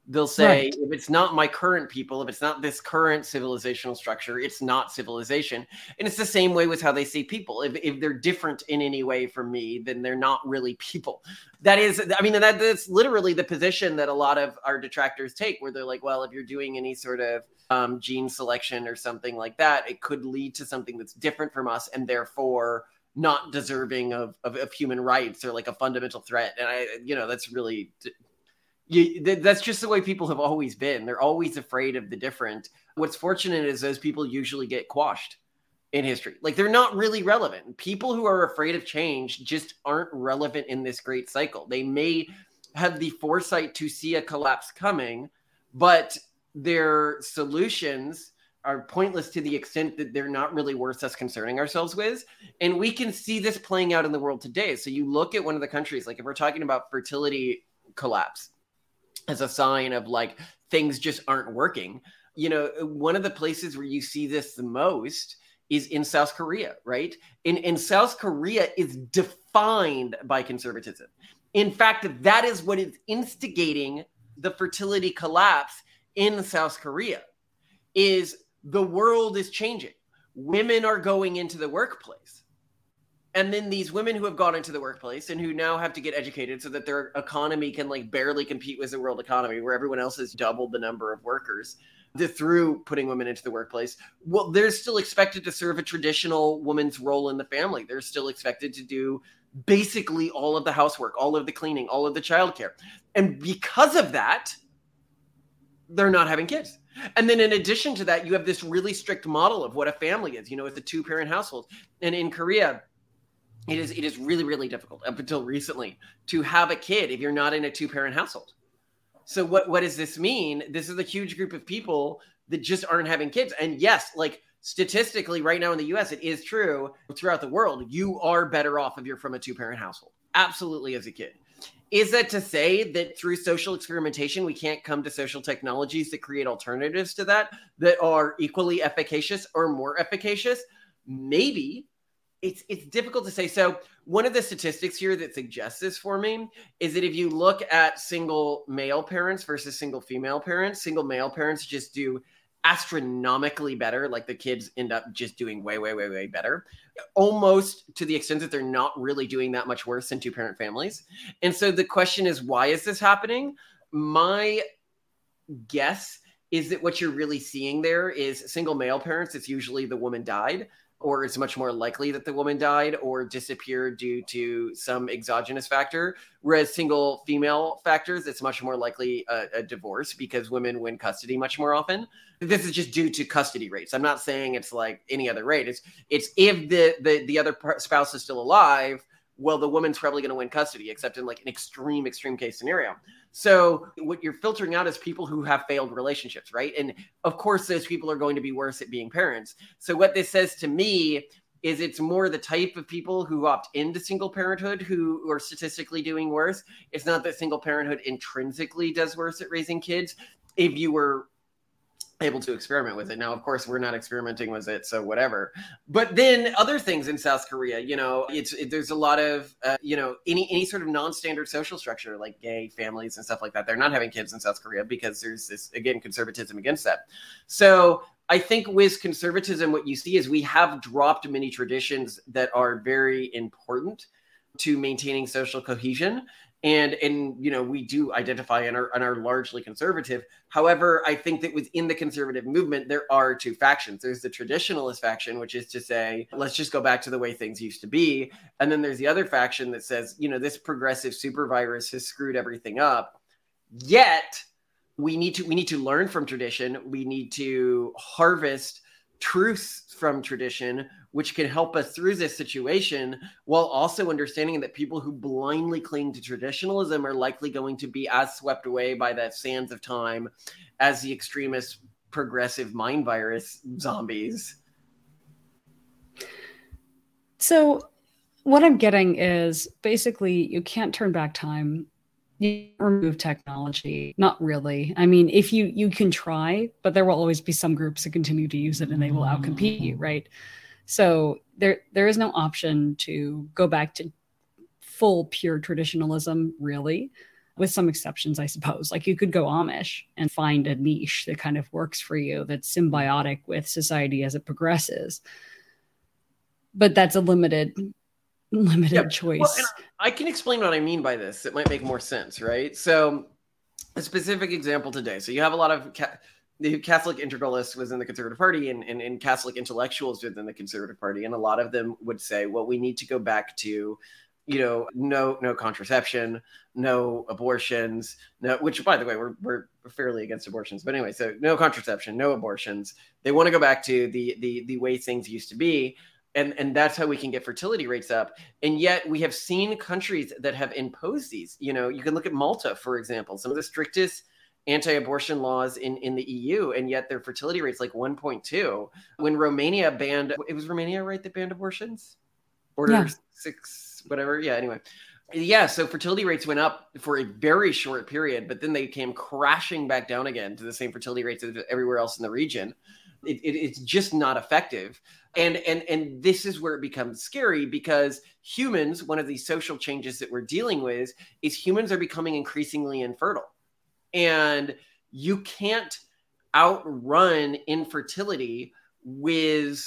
they'll 0.08 0.26
say 0.26 0.46
right. 0.46 0.74
if 0.76 0.92
it's 0.92 1.08
not 1.08 1.34
my 1.34 1.46
current 1.46 1.88
people 1.88 2.22
if 2.22 2.28
it's 2.28 2.42
not 2.42 2.60
this 2.60 2.80
current 2.80 3.24
civilizational 3.24 3.96
structure 3.96 4.38
it's 4.38 4.60
not 4.60 4.92
civilization 4.92 5.66
and 5.98 6.06
it's 6.06 6.16
the 6.16 6.26
same 6.26 6.52
way 6.52 6.66
with 6.66 6.82
how 6.82 6.92
they 6.92 7.04
see 7.04 7.24
people 7.24 7.62
if, 7.62 7.74
if 7.76 8.00
they're 8.00 8.12
different 8.12 8.62
in 8.68 8.82
any 8.82 9.02
way 9.02 9.26
from 9.26 9.50
me 9.50 9.78
then 9.78 10.02
they're 10.02 10.14
not 10.14 10.46
really 10.46 10.74
people 10.74 11.22
that 11.62 11.78
is 11.78 12.02
i 12.18 12.22
mean 12.22 12.32
that, 12.32 12.58
that's 12.58 12.88
literally 12.88 13.32
the 13.32 13.44
position 13.44 13.96
that 13.96 14.08
a 14.08 14.12
lot 14.12 14.36
of 14.36 14.58
our 14.64 14.78
detractors 14.78 15.32
take 15.32 15.56
where 15.60 15.72
they're 15.72 15.84
like 15.84 16.04
well 16.04 16.22
if 16.22 16.32
you're 16.32 16.44
doing 16.44 16.76
any 16.76 16.94
sort 16.94 17.20
of 17.20 17.42
um, 17.70 18.00
gene 18.00 18.28
selection 18.28 18.86
or 18.86 18.96
something 18.96 19.36
like 19.36 19.56
that, 19.58 19.88
it 19.88 20.00
could 20.00 20.24
lead 20.24 20.54
to 20.56 20.66
something 20.66 20.98
that's 20.98 21.14
different 21.14 21.52
from 21.52 21.68
us 21.68 21.88
and 21.88 22.06
therefore 22.06 22.84
not 23.16 23.52
deserving 23.52 24.12
of, 24.12 24.34
of, 24.44 24.56
of 24.56 24.72
human 24.72 25.00
rights 25.00 25.44
or 25.44 25.52
like 25.52 25.68
a 25.68 25.72
fundamental 25.72 26.20
threat. 26.20 26.54
And 26.58 26.68
I, 26.68 26.86
you 27.04 27.14
know, 27.14 27.26
that's 27.26 27.52
really, 27.52 27.92
you, 28.86 29.22
that's 29.22 29.62
just 29.62 29.80
the 29.80 29.88
way 29.88 30.00
people 30.00 30.28
have 30.28 30.40
always 30.40 30.74
been. 30.74 31.06
They're 31.06 31.20
always 31.20 31.56
afraid 31.56 31.96
of 31.96 32.10
the 32.10 32.16
different. 32.16 32.68
What's 32.96 33.16
fortunate 33.16 33.64
is 33.64 33.80
those 33.80 33.98
people 33.98 34.26
usually 34.26 34.66
get 34.66 34.88
quashed 34.88 35.38
in 35.92 36.04
history. 36.04 36.34
Like 36.42 36.56
they're 36.56 36.68
not 36.68 36.94
really 36.94 37.22
relevant. 37.22 37.76
People 37.76 38.14
who 38.14 38.26
are 38.26 38.50
afraid 38.50 38.74
of 38.74 38.84
change 38.84 39.44
just 39.44 39.74
aren't 39.84 40.10
relevant 40.12 40.66
in 40.66 40.82
this 40.82 41.00
great 41.00 41.30
cycle. 41.30 41.66
They 41.66 41.82
may 41.82 42.26
have 42.74 42.98
the 42.98 43.10
foresight 43.10 43.74
to 43.76 43.88
see 43.88 44.16
a 44.16 44.22
collapse 44.22 44.70
coming, 44.72 45.30
but 45.72 46.18
their 46.54 47.18
solutions 47.20 48.32
are 48.64 48.86
pointless 48.86 49.28
to 49.28 49.40
the 49.40 49.54
extent 49.54 49.96
that 49.96 50.12
they're 50.12 50.28
not 50.28 50.54
really 50.54 50.74
worth 50.74 51.04
us 51.04 51.14
concerning 51.14 51.58
ourselves 51.58 51.94
with. 51.94 52.24
And 52.60 52.78
we 52.78 52.90
can 52.90 53.12
see 53.12 53.38
this 53.38 53.58
playing 53.58 53.92
out 53.92 54.04
in 54.04 54.12
the 54.12 54.18
world 54.18 54.40
today. 54.40 54.74
So 54.76 54.90
you 54.90 55.10
look 55.10 55.34
at 55.34 55.44
one 55.44 55.54
of 55.54 55.60
the 55.60 55.68
countries, 55.68 56.06
like 56.06 56.18
if 56.18 56.24
we're 56.24 56.34
talking 56.34 56.62
about 56.62 56.90
fertility 56.90 57.64
collapse 57.94 58.50
as 59.28 59.40
a 59.40 59.48
sign 59.48 59.92
of 59.92 60.06
like 60.06 60.38
things 60.70 60.98
just 60.98 61.22
aren't 61.28 61.54
working, 61.54 62.00
you 62.34 62.48
know, 62.48 62.70
one 62.80 63.16
of 63.16 63.22
the 63.22 63.30
places 63.30 63.76
where 63.76 63.86
you 63.86 64.00
see 64.00 64.26
this 64.26 64.54
the 64.54 64.62
most 64.62 65.36
is 65.70 65.86
in 65.88 66.04
South 66.04 66.34
Korea, 66.34 66.74
right? 66.84 67.14
In 67.44 67.56
in 67.58 67.76
South 67.76 68.18
Korea 68.18 68.68
is 68.76 68.96
defined 68.96 70.16
by 70.24 70.42
conservatism. 70.42 71.06
In 71.54 71.70
fact, 71.70 72.06
that 72.22 72.44
is 72.44 72.62
what 72.62 72.78
is 72.78 72.98
instigating 73.06 74.04
the 74.38 74.50
fertility 74.50 75.10
collapse 75.10 75.82
in 76.16 76.42
South 76.42 76.80
Korea 76.80 77.22
is 77.94 78.44
the 78.64 78.82
world 78.82 79.36
is 79.36 79.50
changing. 79.50 79.92
Women 80.34 80.84
are 80.84 80.98
going 80.98 81.36
into 81.36 81.58
the 81.58 81.68
workplace. 81.68 82.43
And 83.34 83.52
then 83.52 83.68
these 83.68 83.90
women 83.90 84.14
who 84.14 84.24
have 84.26 84.36
gone 84.36 84.54
into 84.54 84.70
the 84.70 84.80
workplace 84.80 85.30
and 85.30 85.40
who 85.40 85.52
now 85.52 85.76
have 85.76 85.92
to 85.94 86.00
get 86.00 86.14
educated 86.14 86.62
so 86.62 86.68
that 86.68 86.86
their 86.86 87.10
economy 87.16 87.72
can 87.72 87.88
like 87.88 88.10
barely 88.10 88.44
compete 88.44 88.78
with 88.78 88.92
the 88.92 89.00
world 89.00 89.18
economy 89.18 89.60
where 89.60 89.74
everyone 89.74 89.98
else 89.98 90.16
has 90.16 90.32
doubled 90.32 90.70
the 90.70 90.78
number 90.78 91.12
of 91.12 91.22
workers 91.24 91.76
the, 92.14 92.28
through 92.28 92.80
putting 92.84 93.08
women 93.08 93.26
into 93.26 93.42
the 93.42 93.50
workplace. 93.50 93.96
Well, 94.24 94.52
they're 94.52 94.70
still 94.70 94.98
expected 94.98 95.42
to 95.44 95.52
serve 95.52 95.78
a 95.78 95.82
traditional 95.82 96.62
woman's 96.62 97.00
role 97.00 97.30
in 97.30 97.36
the 97.36 97.44
family. 97.44 97.84
They're 97.84 98.00
still 98.00 98.28
expected 98.28 98.72
to 98.74 98.84
do 98.84 99.20
basically 99.66 100.30
all 100.30 100.56
of 100.56 100.64
the 100.64 100.72
housework, 100.72 101.14
all 101.18 101.36
of 101.36 101.46
the 101.46 101.52
cleaning, 101.52 101.88
all 101.88 102.06
of 102.06 102.14
the 102.14 102.20
childcare. 102.20 102.70
And 103.16 103.40
because 103.40 103.96
of 103.96 104.12
that, 104.12 104.54
they're 105.88 106.10
not 106.10 106.28
having 106.28 106.46
kids. 106.46 106.78
And 107.16 107.28
then 107.28 107.40
in 107.40 107.52
addition 107.52 107.94
to 107.96 108.04
that, 108.04 108.24
you 108.26 108.32
have 108.32 108.46
this 108.46 108.62
really 108.62 108.94
strict 108.94 109.26
model 109.26 109.64
of 109.64 109.74
what 109.74 109.88
a 109.88 109.92
family 109.92 110.36
is. 110.36 110.50
You 110.50 110.56
know, 110.56 110.66
it's 110.66 110.78
a 110.78 110.80
two-parent 110.80 111.28
household. 111.28 111.66
And 112.00 112.14
in 112.14 112.30
Korea, 112.30 112.82
it 113.68 113.78
is 113.78 113.90
it 113.90 114.04
is 114.04 114.18
really 114.18 114.44
really 114.44 114.68
difficult 114.68 115.02
up 115.06 115.18
until 115.18 115.44
recently 115.44 115.98
to 116.26 116.42
have 116.42 116.70
a 116.70 116.76
kid 116.76 117.10
if 117.10 117.20
you're 117.20 117.32
not 117.32 117.54
in 117.54 117.64
a 117.64 117.70
two-parent 117.70 118.14
household. 118.14 118.52
So 119.24 119.44
what 119.44 119.68
what 119.68 119.80
does 119.80 119.96
this 119.96 120.18
mean? 120.18 120.64
This 120.70 120.88
is 120.88 120.98
a 120.98 121.02
huge 121.02 121.36
group 121.36 121.52
of 121.52 121.64
people 121.64 122.20
that 122.48 122.62
just 122.62 122.84
aren't 122.84 123.08
having 123.08 123.30
kids. 123.30 123.54
And 123.58 123.80
yes, 123.80 124.12
like 124.16 124.42
statistically 124.60 125.42
right 125.42 125.60
now 125.60 125.72
in 125.72 125.78
the 125.78 125.94
US 125.96 126.12
it 126.12 126.22
is 126.22 126.44
true 126.44 126.92
throughout 127.16 127.40
the 127.40 127.48
world, 127.48 127.84
you 127.88 128.20
are 128.20 128.46
better 128.46 128.78
off 128.78 128.98
if 128.98 129.06
you're 129.06 129.16
from 129.16 129.34
a 129.34 129.38
two-parent 129.38 129.78
household. 129.78 130.12
Absolutely 130.34 130.94
as 130.94 131.06
a 131.06 131.12
kid. 131.12 131.32
Is 131.90 132.10
that 132.10 132.28
to 132.30 132.40
say 132.40 132.90
that 132.92 133.16
through 133.16 133.36
social 133.36 133.74
experimentation, 133.74 134.44
we 134.44 134.52
can't 134.52 134.82
come 134.82 135.02
to 135.04 135.10
social 135.10 135.40
technologies 135.40 136.10
that 136.10 136.22
create 136.22 136.46
alternatives 136.46 137.14
to 137.14 137.24
that 137.26 137.50
that 137.78 138.00
are 138.02 138.34
equally 138.40 138.82
efficacious 138.82 139.46
or 139.54 139.68
more 139.68 139.98
efficacious? 140.00 140.60
Maybe. 141.06 141.86
It's, 142.44 142.62
it's 142.68 142.84
difficult 142.84 143.24
to 143.24 143.30
say. 143.30 143.48
So, 143.48 143.78
one 144.04 144.26
of 144.26 144.34
the 144.34 144.42
statistics 144.42 144.98
here 144.98 145.16
that 145.16 145.34
suggests 145.34 145.80
this 145.80 145.96
for 145.96 146.18
me 146.18 146.50
is 146.78 146.92
that 146.92 147.02
if 147.02 147.14
you 147.14 147.30
look 147.30 147.62
at 147.72 147.98
single 147.98 148.66
male 148.68 149.02
parents 149.02 149.44
versus 149.44 149.78
single 149.78 150.02
female 150.02 150.38
parents, 150.38 150.82
single 150.82 151.04
male 151.04 151.30
parents 151.30 151.64
just 151.64 151.94
do 151.94 152.22
astronomically 152.64 153.74
better. 153.74 154.10
Like 154.10 154.26
the 154.26 154.34
kids 154.34 154.70
end 154.76 154.92
up 154.92 155.10
just 155.12 155.38
doing 155.38 155.64
way, 155.64 155.78
way, 155.78 155.94
way, 155.94 156.10
way 156.10 156.26
better, 156.26 156.66
almost 157.14 157.94
to 157.94 158.04
the 158.04 158.14
extent 158.14 158.40
that 158.40 158.50
they're 158.50 158.60
not 158.60 158.92
really 159.00 159.26
doing 159.26 159.50
that 159.52 159.66
much 159.66 159.86
worse 159.86 160.10
than 160.10 160.20
two 160.20 160.30
parent 160.30 160.58
families. 160.58 161.04
And 161.40 161.54
so 161.54 161.70
the 161.70 161.84
question 161.84 162.26
is, 162.26 162.42
why 162.42 162.66
is 162.66 162.84
this 162.84 163.00
happening? 163.00 163.56
My 163.90 164.60
guess 165.68 166.18
is 166.50 166.68
that 166.68 166.82
what 166.82 167.00
you're 167.00 167.10
really 167.10 167.40
seeing 167.40 167.80
there 167.80 168.10
is 168.10 168.52
single 168.52 168.74
male 168.74 169.00
parents, 169.00 169.34
it's 169.34 169.48
usually 169.48 169.86
the 169.86 169.96
woman 169.96 170.22
died 170.24 170.68
or 171.04 171.22
it's 171.22 171.36
much 171.36 171.58
more 171.58 171.70
likely 171.70 172.10
that 172.10 172.24
the 172.24 172.32
woman 172.32 172.56
died 172.56 172.96
or 173.02 173.26
disappeared 173.26 173.98
due 173.98 174.22
to 174.22 174.74
some 174.74 175.10
exogenous 175.10 175.66
factor. 175.66 176.16
Whereas 176.40 176.74
single 176.74 177.22
female 177.26 177.82
factors, 177.84 178.26
it's 178.26 178.40
much 178.40 178.62
more 178.62 178.74
likely 178.74 179.22
a, 179.28 179.44
a, 179.56 179.62
divorce 179.62 180.14
because 180.14 180.50
women 180.50 180.80
win 180.80 180.96
custody 180.96 181.36
much 181.36 181.58
more 181.58 181.74
often. 181.74 182.06
This 182.40 182.64
is 182.64 182.72
just 182.72 182.90
due 182.90 183.10
to 183.10 183.24
custody 183.26 183.68
rates. 183.68 183.92
I'm 183.92 184.00
not 184.00 184.18
saying 184.18 184.54
it's 184.54 184.72
like 184.72 185.02
any 185.10 185.28
other 185.28 185.44
rate. 185.44 185.68
It's 185.68 185.82
it's 186.08 186.30
if 186.38 186.70
the 186.70 186.96
the, 187.02 187.26
the 187.26 187.38
other 187.38 187.54
spouse 187.76 188.14
is 188.14 188.22
still 188.22 188.40
alive, 188.40 189.04
well, 189.36 189.58
the 189.58 189.68
woman's 189.68 189.98
probably 189.98 190.22
going 190.22 190.30
to 190.30 190.36
win 190.36 190.48
custody, 190.48 190.90
except 190.90 191.18
in 191.18 191.26
like 191.26 191.40
an 191.40 191.48
extreme 191.48 192.06
extreme 192.06 192.36
case 192.36 192.58
scenario. 192.58 192.94
So 193.32 193.88
what 193.98 194.22
you're 194.22 194.34
filtering 194.34 194.74
out 194.74 194.86
is 194.86 194.96
people 194.96 195.26
who 195.26 195.42
have 195.42 195.64
failed 195.68 195.92
relationships, 195.92 196.52
right? 196.54 196.72
And 196.78 196.94
of 197.24 197.36
course, 197.36 197.66
those 197.66 197.86
people 197.86 198.10
are 198.10 198.16
going 198.16 198.36
to 198.36 198.42
be 198.42 198.52
worse 198.52 198.80
at 198.80 198.90
being 198.90 199.10
parents. 199.10 199.56
So 199.78 199.96
what 199.96 200.14
this 200.14 200.28
says 200.28 200.54
to 200.56 200.68
me 200.68 201.26
is 201.64 201.80
it's 201.80 201.98
more 201.98 202.28
the 202.28 202.38
type 202.38 202.76
of 202.76 202.86
people 202.86 203.24
who 203.24 203.46
opt 203.46 203.74
into 203.74 203.98
single 203.98 204.28
parenthood 204.28 204.82
who 204.82 205.28
are 205.30 205.40
statistically 205.40 206.02
doing 206.02 206.28
worse. 206.28 206.62
It's 206.92 207.06
not 207.06 207.24
that 207.24 207.36
single 207.36 207.58
parenthood 207.58 208.02
intrinsically 208.04 208.92
does 208.92 209.16
worse 209.16 209.40
at 209.40 209.50
raising 209.50 209.80
kids. 209.80 210.14
If 210.56 210.76
you 210.78 210.92
were 210.92 211.28
able 212.20 212.40
to 212.40 212.52
experiment 212.52 212.96
with 212.96 213.10
it. 213.10 213.18
Now, 213.18 213.32
of 213.32 213.42
course, 213.42 213.66
we're 213.66 213.78
not 213.78 213.94
experimenting 213.94 214.50
with 214.50 214.68
it, 214.68 214.86
so 214.86 215.02
whatever. 215.02 215.52
But 215.88 216.14
then 216.14 216.54
other 216.56 216.78
things 216.78 217.08
in 217.08 217.18
South 217.18 217.48
Korea, 217.48 217.78
you 217.78 217.96
know, 217.96 218.26
it's 218.30 218.52
it, 218.52 218.70
there's 218.70 218.90
a 218.90 218.94
lot 218.94 219.18
of 219.18 219.54
uh, 219.64 219.76
you 219.82 219.96
know 219.96 220.16
any 220.26 220.48
any 220.50 220.64
sort 220.64 220.82
of 220.82 220.88
non-standard 220.88 221.48
social 221.48 221.76
structure 221.76 222.16
like 222.16 222.40
gay 222.40 222.68
families 222.68 223.16
and 223.16 223.24
stuff 223.24 223.42
like 223.42 223.52
that. 223.54 223.66
They're 223.66 223.76
not 223.76 223.92
having 223.92 224.10
kids 224.10 224.32
in 224.32 224.40
South 224.40 224.62
Korea 224.62 224.84
because 224.84 225.20
there's 225.20 225.48
this 225.48 225.70
again 225.72 226.00
conservatism 226.00 226.56
against 226.56 226.84
that. 226.84 227.00
So 227.46 228.02
I 228.28 228.38
think 228.38 228.68
with 228.68 229.00
conservatism, 229.02 229.72
what 229.72 229.86
you 229.86 229.96
see 229.96 230.16
is 230.16 230.28
we 230.28 230.42
have 230.42 230.80
dropped 230.80 231.28
many 231.28 231.50
traditions 231.50 232.20
that 232.28 232.50
are 232.54 232.76
very 232.76 233.34
important 233.34 234.06
to 234.58 234.78
maintaining 234.78 235.26
social 235.26 235.60
cohesion 235.60 236.26
and 236.64 236.94
and 236.94 237.36
you 237.38 237.50
know 237.50 237.62
we 237.62 237.82
do 237.82 238.12
identify 238.14 238.62
and 238.62 238.76
are, 238.76 238.90
and 238.94 239.04
are 239.04 239.16
largely 239.16 239.62
conservative. 239.62 240.24
However 240.48 241.02
i 241.06 241.14
think 241.14 241.42
that 241.42 241.54
within 241.54 241.86
the 241.86 241.94
conservative 241.94 242.46
movement 242.46 242.88
there 242.88 243.04
are 243.10 243.34
two 243.34 243.54
factions. 243.54 244.02
There's 244.02 244.22
the 244.22 244.30
traditionalist 244.30 245.00
faction 245.00 245.38
which 245.38 245.54
is 245.54 245.66
to 245.68 245.80
say 245.80 246.26
let's 246.32 246.56
just 246.56 246.72
go 246.72 246.80
back 246.80 247.02
to 247.02 247.10
the 247.10 247.18
way 247.18 247.34
things 247.34 247.60
used 247.60 247.82
to 247.82 247.86
be. 247.86 248.32
And 248.58 248.72
then 248.72 248.82
there's 248.82 248.98
the 248.98 249.06
other 249.06 249.26
faction 249.26 249.70
that 249.72 249.84
says 249.84 250.16
you 250.18 250.28
know 250.28 250.38
this 250.38 250.58
progressive 250.58 251.14
super 251.14 251.46
virus 251.46 251.90
has 251.90 252.06
screwed 252.06 252.34
everything 252.34 252.80
up. 252.80 253.20
Yet 253.70 254.42
we 254.96 255.16
need 255.16 255.34
to 255.34 255.44
we 255.44 255.54
need 255.54 255.68
to 255.68 255.78
learn 255.78 256.08
from 256.08 256.24
tradition. 256.24 256.78
We 256.86 257.04
need 257.04 257.30
to 257.32 257.92
harvest 257.98 258.80
truths 259.20 259.94
from 259.96 260.22
tradition 260.22 260.88
which 261.14 261.36
can 261.36 261.48
help 261.48 261.76
us 261.76 261.92
through 261.92 262.16
this 262.16 262.36
situation 262.36 263.16
while 263.44 263.66
also 263.66 264.10
understanding 264.10 264.58
that 264.58 264.74
people 264.74 264.98
who 264.98 265.12
blindly 265.12 265.80
cling 265.80 266.12
to 266.12 266.20
traditionalism 266.20 267.06
are 267.06 267.14
likely 267.14 267.50
going 267.50 267.76
to 267.76 267.86
be 267.86 268.08
as 268.08 268.34
swept 268.34 268.66
away 268.66 268.94
by 268.94 269.12
the 269.12 269.30
sands 269.30 269.70
of 269.70 269.80
time 269.80 270.28
as 270.80 271.00
the 271.02 271.12
extremist 271.12 271.78
progressive 272.10 272.74
mind 272.74 273.04
virus 273.04 273.60
zombies. 273.78 274.56
So, 277.38 277.80
what 278.42 278.64
I'm 278.64 278.76
getting 278.76 279.14
is 279.14 279.68
basically 279.82 280.48
you 280.52 280.62
can't 280.62 280.92
turn 280.92 281.12
back 281.12 281.32
time. 281.32 281.86
You 282.38 282.68
remove 282.78 283.18
technology. 283.18 284.14
Not 284.18 284.42
really. 284.42 284.92
I 284.96 285.06
mean, 285.06 285.28
if 285.28 285.52
you 285.52 285.66
you 285.66 285.88
can 285.90 286.10
try, 286.10 286.70
but 286.82 286.94
there 286.94 287.04
will 287.04 287.14
always 287.14 287.40
be 287.40 287.52
some 287.52 287.74
groups 287.74 288.04
that 288.04 288.12
continue 288.12 288.48
to 288.48 288.56
use 288.56 288.80
it 288.80 288.90
and 288.90 289.02
they 289.02 289.10
will 289.10 289.22
outcompete 289.22 289.80
you, 289.80 289.96
mm. 289.96 290.00
right? 290.00 290.28
So 290.86 291.38
there 291.56 291.80
there 291.92 292.08
is 292.08 292.18
no 292.18 292.30
option 292.34 292.96
to 292.96 293.48
go 293.54 293.66
back 293.66 293.94
to 293.94 294.12
full 294.80 295.26
pure 295.26 295.58
traditionalism, 295.58 296.54
really, 296.60 297.10
with 297.56 297.70
some 297.70 297.88
exceptions, 297.88 298.38
I 298.38 298.46
suppose. 298.46 298.90
Like 298.90 299.06
you 299.06 299.16
could 299.16 299.30
go 299.30 299.44
Amish 299.44 300.02
and 300.16 300.30
find 300.30 300.66
a 300.66 300.74
niche 300.74 301.24
that 301.26 301.38
kind 301.38 301.56
of 301.56 301.72
works 301.72 302.00
for 302.00 302.16
you 302.16 302.44
that's 302.44 302.74
symbiotic 302.74 303.40
with 303.46 303.66
society 303.68 304.24
as 304.24 304.34
it 304.34 304.44
progresses. 304.44 305.20
But 306.74 306.94
that's 306.94 307.14
a 307.14 307.20
limited 307.20 307.74
limited 308.62 308.92
yep. 308.92 309.10
choice. 309.10 309.40
Well, 309.40 309.66
I 309.98 310.10
can 310.10 310.26
explain 310.26 310.60
what 310.60 310.74
I 310.74 310.80
mean 310.80 311.02
by 311.02 311.16
this. 311.16 311.46
It 311.46 311.54
might 311.54 311.68
make 311.68 311.82
more 311.82 312.00
sense, 312.00 312.40
right? 312.40 312.76
So 312.76 313.26
a 313.96 314.02
specific 314.02 314.50
example 314.50 314.90
today. 314.90 315.18
So 315.18 315.32
you 315.32 315.42
have 315.42 315.52
a 315.52 315.56
lot 315.56 315.70
of 315.70 315.92
ca- 315.94 316.18
the 316.60 316.78
Catholic 316.78 317.18
integralists 317.18 317.76
was 317.76 317.92
in 317.92 317.98
the 317.98 318.04
Conservative 318.04 318.38
Party 318.38 318.70
and, 318.70 318.84
and, 318.84 319.00
and 319.00 319.20
Catholic 319.20 319.56
intellectuals 319.56 320.22
within 320.22 320.46
the 320.46 320.52
Conservative 320.52 320.98
Party. 320.98 321.24
And 321.24 321.34
a 321.34 321.38
lot 321.38 321.60
of 321.60 321.72
them 321.72 321.96
would 322.02 322.20
say, 322.20 322.46
well, 322.46 322.66
we 322.66 322.78
need 322.78 322.96
to 322.98 323.06
go 323.06 323.18
back 323.18 323.56
to, 323.58 323.98
you 324.46 324.58
know, 324.58 324.86
no 324.94 325.38
no 325.40 325.54
contraception, 325.54 326.40
no 326.74 327.24
abortions, 327.28 328.16
no 328.40 328.56
which 328.58 328.84
by 328.84 328.96
the 328.96 329.04
way, 329.04 329.16
we're 329.16 329.34
we're 329.42 329.66
fairly 329.90 330.22
against 330.22 330.46
abortions. 330.46 330.84
But 330.84 330.94
anyway, 330.94 331.12
so 331.12 331.34
no 331.40 331.56
contraception, 331.56 332.16
no 332.16 332.32
abortions. 332.32 332.94
They 333.22 333.32
want 333.32 333.46
to 333.46 333.50
go 333.50 333.58
back 333.58 333.82
to 333.84 334.08
the 334.08 334.36
the 334.40 334.64
the 334.66 334.78
way 334.78 334.98
things 334.98 335.28
used 335.28 335.48
to 335.48 335.56
be. 335.56 335.96
And, 336.34 336.52
and 336.58 336.74
that's 336.74 336.96
how 336.96 337.06
we 337.06 337.16
can 337.16 337.30
get 337.30 337.44
fertility 337.44 337.86
rates 337.86 338.10
up. 338.10 338.32
And 338.62 338.80
yet 338.80 339.08
we 339.08 339.20
have 339.20 339.34
seen 339.34 339.76
countries 339.76 340.32
that 340.40 340.54
have 340.54 340.72
imposed 340.72 341.30
these. 341.30 341.56
You 341.60 341.72
know, 341.72 341.88
you 341.88 342.02
can 342.02 342.14
look 342.14 342.26
at 342.26 342.32
Malta, 342.32 342.74
for 342.74 342.98
example, 342.98 343.38
some 343.38 343.52
of 343.52 343.56
the 343.56 343.62
strictest 343.62 344.24
anti-abortion 344.66 345.42
laws 345.42 345.76
in, 345.76 345.96
in 345.98 346.14
the 346.14 346.22
EU, 346.22 346.70
and 346.72 346.88
yet 346.88 347.08
their 347.08 347.20
fertility 347.20 347.60
rate's 347.60 347.80
like 347.80 347.92
1.2. 347.92 348.88
When 349.18 349.36
Romania 349.36 349.90
banned, 349.90 350.34
it 350.48 350.54
was 350.54 350.68
Romania, 350.68 351.02
right, 351.02 351.22
that 351.22 351.34
banned 351.34 351.52
abortions? 351.52 352.16
Order 352.76 352.92
yeah. 352.94 353.08
six, 353.30 354.02
whatever. 354.06 354.40
Yeah, 354.40 354.54
anyway. 354.54 354.80
Yeah, 355.32 355.66
so 355.66 355.86
fertility 355.86 356.24
rates 356.24 356.46
went 356.46 356.60
up 356.60 356.90
for 356.98 357.18
a 357.18 357.24
very 357.24 357.72
short 357.72 358.08
period, 358.08 358.46
but 358.46 358.60
then 358.60 358.72
they 358.72 358.86
came 358.86 359.12
crashing 359.12 359.88
back 359.88 360.06
down 360.06 360.26
again 360.26 360.56
to 360.56 360.64
the 360.64 360.72
same 360.72 360.92
fertility 360.92 361.24
rates 361.24 361.42
as 361.42 361.56
everywhere 361.70 361.98
else 361.98 362.18
in 362.18 362.22
the 362.22 362.30
region. 362.30 362.74
It, 363.24 363.38
it, 363.42 363.56
it's 363.56 363.78
just 363.80 364.12
not 364.12 364.36
effective 364.36 365.00
and 365.36 365.56
and 365.56 365.82
and 365.88 366.22
this 366.22 366.46
is 366.46 366.60
where 366.60 366.74
it 366.74 366.80
becomes 366.80 367.22
scary 367.22 367.66
because 367.66 368.20
humans 368.42 369.02
one 369.02 369.18
of 369.18 369.26
these 369.26 369.46
social 369.46 369.76
changes 369.76 370.18
that 370.18 370.30
we're 370.30 370.40
dealing 370.40 370.82
with 370.82 371.12
is 371.42 371.54
humans 371.54 371.90
are 371.92 371.98
becoming 371.98 372.34
increasingly 372.34 373.00
infertile. 373.02 373.52
And 374.12 374.74
you 375.10 375.38
can't 375.38 375.98
outrun 376.54 377.56
infertility 377.66 378.72
with 379.04 379.84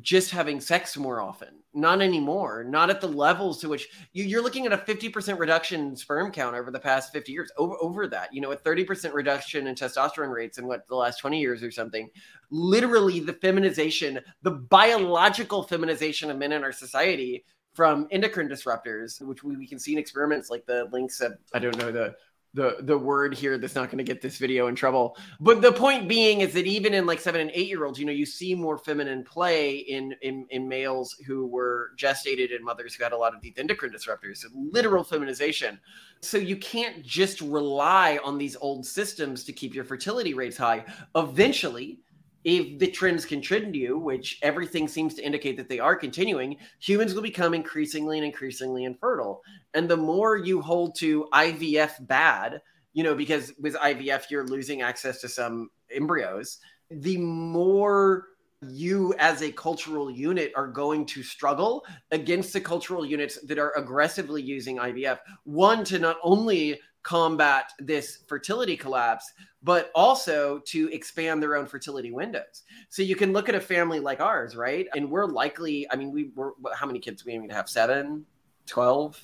just 0.00 0.30
having 0.30 0.60
sex 0.60 0.96
more 0.96 1.20
often. 1.20 1.48
Not 1.74 2.02
anymore. 2.02 2.64
Not 2.64 2.90
at 2.90 3.00
the 3.00 3.08
levels 3.08 3.58
to 3.60 3.68
which 3.68 3.88
you, 4.12 4.38
are 4.38 4.42
looking 4.42 4.66
at 4.66 4.72
a 4.72 4.76
50% 4.76 5.38
reduction 5.38 5.88
in 5.88 5.96
sperm 5.96 6.30
count 6.30 6.56
over 6.56 6.70
the 6.70 6.78
past 6.78 7.12
50 7.12 7.32
years. 7.32 7.50
Over, 7.56 7.76
over 7.80 8.06
that, 8.08 8.32
you 8.32 8.40
know, 8.40 8.52
a 8.52 8.56
30% 8.56 9.12
reduction 9.14 9.66
in 9.66 9.74
testosterone 9.74 10.32
rates 10.32 10.58
in 10.58 10.66
what 10.66 10.86
the 10.88 10.94
last 10.94 11.18
20 11.18 11.40
years 11.40 11.62
or 11.62 11.70
something. 11.70 12.10
Literally, 12.50 13.20
the 13.20 13.32
feminization, 13.34 14.20
the 14.42 14.50
biological 14.50 15.62
feminization 15.62 16.30
of 16.30 16.38
men 16.38 16.52
in 16.52 16.62
our 16.62 16.72
society 16.72 17.44
from 17.72 18.08
endocrine 18.10 18.48
disruptors, 18.48 19.22
which 19.22 19.44
we, 19.44 19.56
we 19.56 19.66
can 19.66 19.78
see 19.78 19.92
in 19.92 19.98
experiments 19.98 20.50
like 20.50 20.66
the 20.66 20.88
links 20.92 21.20
of, 21.20 21.34
I 21.54 21.60
don't 21.60 21.78
know, 21.78 21.92
the 21.92 22.16
the 22.58 22.76
the 22.80 22.98
word 22.98 23.34
here 23.34 23.56
that's 23.56 23.76
not 23.76 23.86
going 23.86 23.98
to 23.98 24.04
get 24.04 24.20
this 24.20 24.36
video 24.36 24.66
in 24.66 24.74
trouble. 24.74 25.16
But 25.38 25.62
the 25.62 25.70
point 25.70 26.08
being 26.08 26.40
is 26.40 26.52
that 26.54 26.66
even 26.66 26.92
in 26.92 27.06
like 27.06 27.20
seven 27.20 27.40
and 27.40 27.52
eight 27.54 27.68
year 27.68 27.84
olds, 27.84 28.00
you 28.00 28.04
know, 28.04 28.12
you 28.12 28.26
see 28.26 28.52
more 28.52 28.76
feminine 28.76 29.22
play 29.22 29.76
in 29.76 30.12
in, 30.22 30.44
in 30.50 30.68
males 30.68 31.14
who 31.24 31.46
were 31.46 31.92
gestated 31.96 32.52
and 32.52 32.64
mothers 32.64 32.94
who 32.94 33.04
had 33.04 33.12
a 33.12 33.16
lot 33.16 33.32
of 33.32 33.40
these 33.40 33.54
endocrine 33.56 33.92
disruptors, 33.92 34.38
so 34.38 34.48
literal 34.52 35.04
feminization. 35.04 35.78
So 36.20 36.36
you 36.36 36.56
can't 36.56 37.04
just 37.04 37.40
rely 37.40 38.18
on 38.24 38.38
these 38.38 38.56
old 38.56 38.84
systems 38.84 39.44
to 39.44 39.52
keep 39.52 39.72
your 39.72 39.84
fertility 39.84 40.34
rates 40.34 40.56
high. 40.56 40.84
Eventually, 41.14 42.00
if 42.48 42.78
the 42.78 42.86
trends 42.86 43.26
continue, 43.26 43.98
which 43.98 44.38
everything 44.40 44.88
seems 44.88 45.12
to 45.14 45.22
indicate 45.22 45.58
that 45.58 45.68
they 45.68 45.78
are 45.78 45.94
continuing, 45.94 46.56
humans 46.78 47.14
will 47.14 47.20
become 47.20 47.52
increasingly 47.52 48.16
and 48.16 48.24
increasingly 48.24 48.84
infertile. 48.84 49.42
And 49.74 49.86
the 49.86 49.98
more 49.98 50.38
you 50.38 50.62
hold 50.62 50.96
to 50.96 51.28
IVF 51.34 52.06
bad, 52.06 52.62
you 52.94 53.04
know, 53.04 53.14
because 53.14 53.52
with 53.60 53.74
IVF, 53.74 54.30
you're 54.30 54.46
losing 54.46 54.80
access 54.80 55.20
to 55.20 55.28
some 55.28 55.68
embryos, 55.94 56.58
the 56.90 57.18
more 57.18 58.28
you 58.66 59.14
as 59.18 59.42
a 59.42 59.52
cultural 59.52 60.10
unit 60.10 60.50
are 60.56 60.68
going 60.68 61.04
to 61.04 61.22
struggle 61.22 61.84
against 62.12 62.54
the 62.54 62.60
cultural 62.60 63.04
units 63.04 63.38
that 63.42 63.58
are 63.58 63.76
aggressively 63.76 64.40
using 64.40 64.78
IVF. 64.78 65.18
One, 65.44 65.84
to 65.84 65.98
not 65.98 66.16
only 66.22 66.80
combat 67.02 67.72
this 67.78 68.18
fertility 68.26 68.76
collapse, 68.76 69.32
but 69.62 69.90
also 69.94 70.60
to 70.66 70.92
expand 70.92 71.42
their 71.42 71.56
own 71.56 71.66
fertility 71.66 72.10
windows. 72.10 72.64
So 72.88 73.02
you 73.02 73.16
can 73.16 73.32
look 73.32 73.48
at 73.48 73.54
a 73.54 73.60
family 73.60 74.00
like 74.00 74.20
ours, 74.20 74.56
right? 74.56 74.86
And 74.94 75.10
we're 75.10 75.26
likely, 75.26 75.86
I 75.90 75.96
mean, 75.96 76.12
we 76.12 76.30
were, 76.34 76.54
how 76.74 76.86
many 76.86 76.98
kids 76.98 77.24
we 77.24 77.32
aiming 77.32 77.48
to 77.48 77.54
have? 77.54 77.68
Seven, 77.68 78.26
12? 78.66 79.20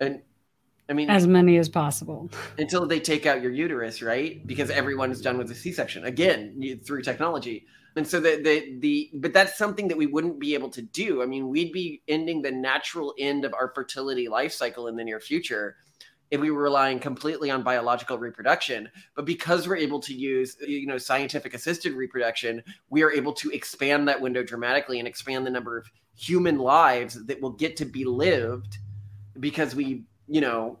And 0.00 0.22
I 0.88 0.92
mean, 0.92 1.08
as 1.08 1.26
many 1.26 1.56
as 1.56 1.68
possible 1.68 2.28
until 2.58 2.86
they 2.86 3.00
take 3.00 3.24
out 3.24 3.40
your 3.40 3.52
uterus, 3.52 4.02
right? 4.02 4.46
Because 4.46 4.68
everyone 4.70 5.10
is 5.10 5.22
done 5.22 5.38
with 5.38 5.50
a 5.50 5.54
C-section 5.54 6.04
again 6.04 6.78
through 6.84 7.02
technology. 7.02 7.66
And 7.96 8.06
so 8.06 8.20
the, 8.20 8.40
the 8.42 8.76
the 8.80 9.10
but 9.14 9.32
that's 9.32 9.56
something 9.56 9.88
that 9.88 9.96
we 9.96 10.06
wouldn't 10.06 10.38
be 10.38 10.52
able 10.54 10.68
to 10.70 10.82
do. 10.82 11.22
I 11.22 11.26
mean, 11.26 11.48
we'd 11.48 11.72
be 11.72 12.02
ending 12.06 12.42
the 12.42 12.50
natural 12.50 13.14
end 13.18 13.44
of 13.44 13.54
our 13.54 13.72
fertility 13.74 14.28
life 14.28 14.52
cycle 14.52 14.88
in 14.88 14.96
the 14.96 15.04
near 15.04 15.20
future 15.20 15.76
if 16.34 16.40
we 16.40 16.50
were 16.50 16.62
relying 16.62 16.98
completely 16.98 17.50
on 17.50 17.62
biological 17.62 18.18
reproduction. 18.18 18.88
But 19.14 19.24
because 19.24 19.66
we're 19.66 19.76
able 19.76 20.00
to 20.00 20.12
use 20.12 20.56
you 20.60 20.86
know 20.86 20.98
scientific 20.98 21.54
assisted 21.54 21.94
reproduction 21.94 22.62
we 22.90 23.02
are 23.02 23.10
able 23.10 23.32
to 23.32 23.50
expand 23.50 24.08
that 24.08 24.20
window 24.20 24.42
dramatically 24.42 24.98
and 24.98 25.08
expand 25.08 25.46
the 25.46 25.50
number 25.50 25.78
of 25.78 25.86
human 26.16 26.58
lives 26.58 27.24
that 27.26 27.40
will 27.40 27.50
get 27.50 27.76
to 27.76 27.84
be 27.84 28.04
lived 28.04 28.78
because 29.40 29.74
we 29.74 30.04
you 30.28 30.40
know 30.40 30.78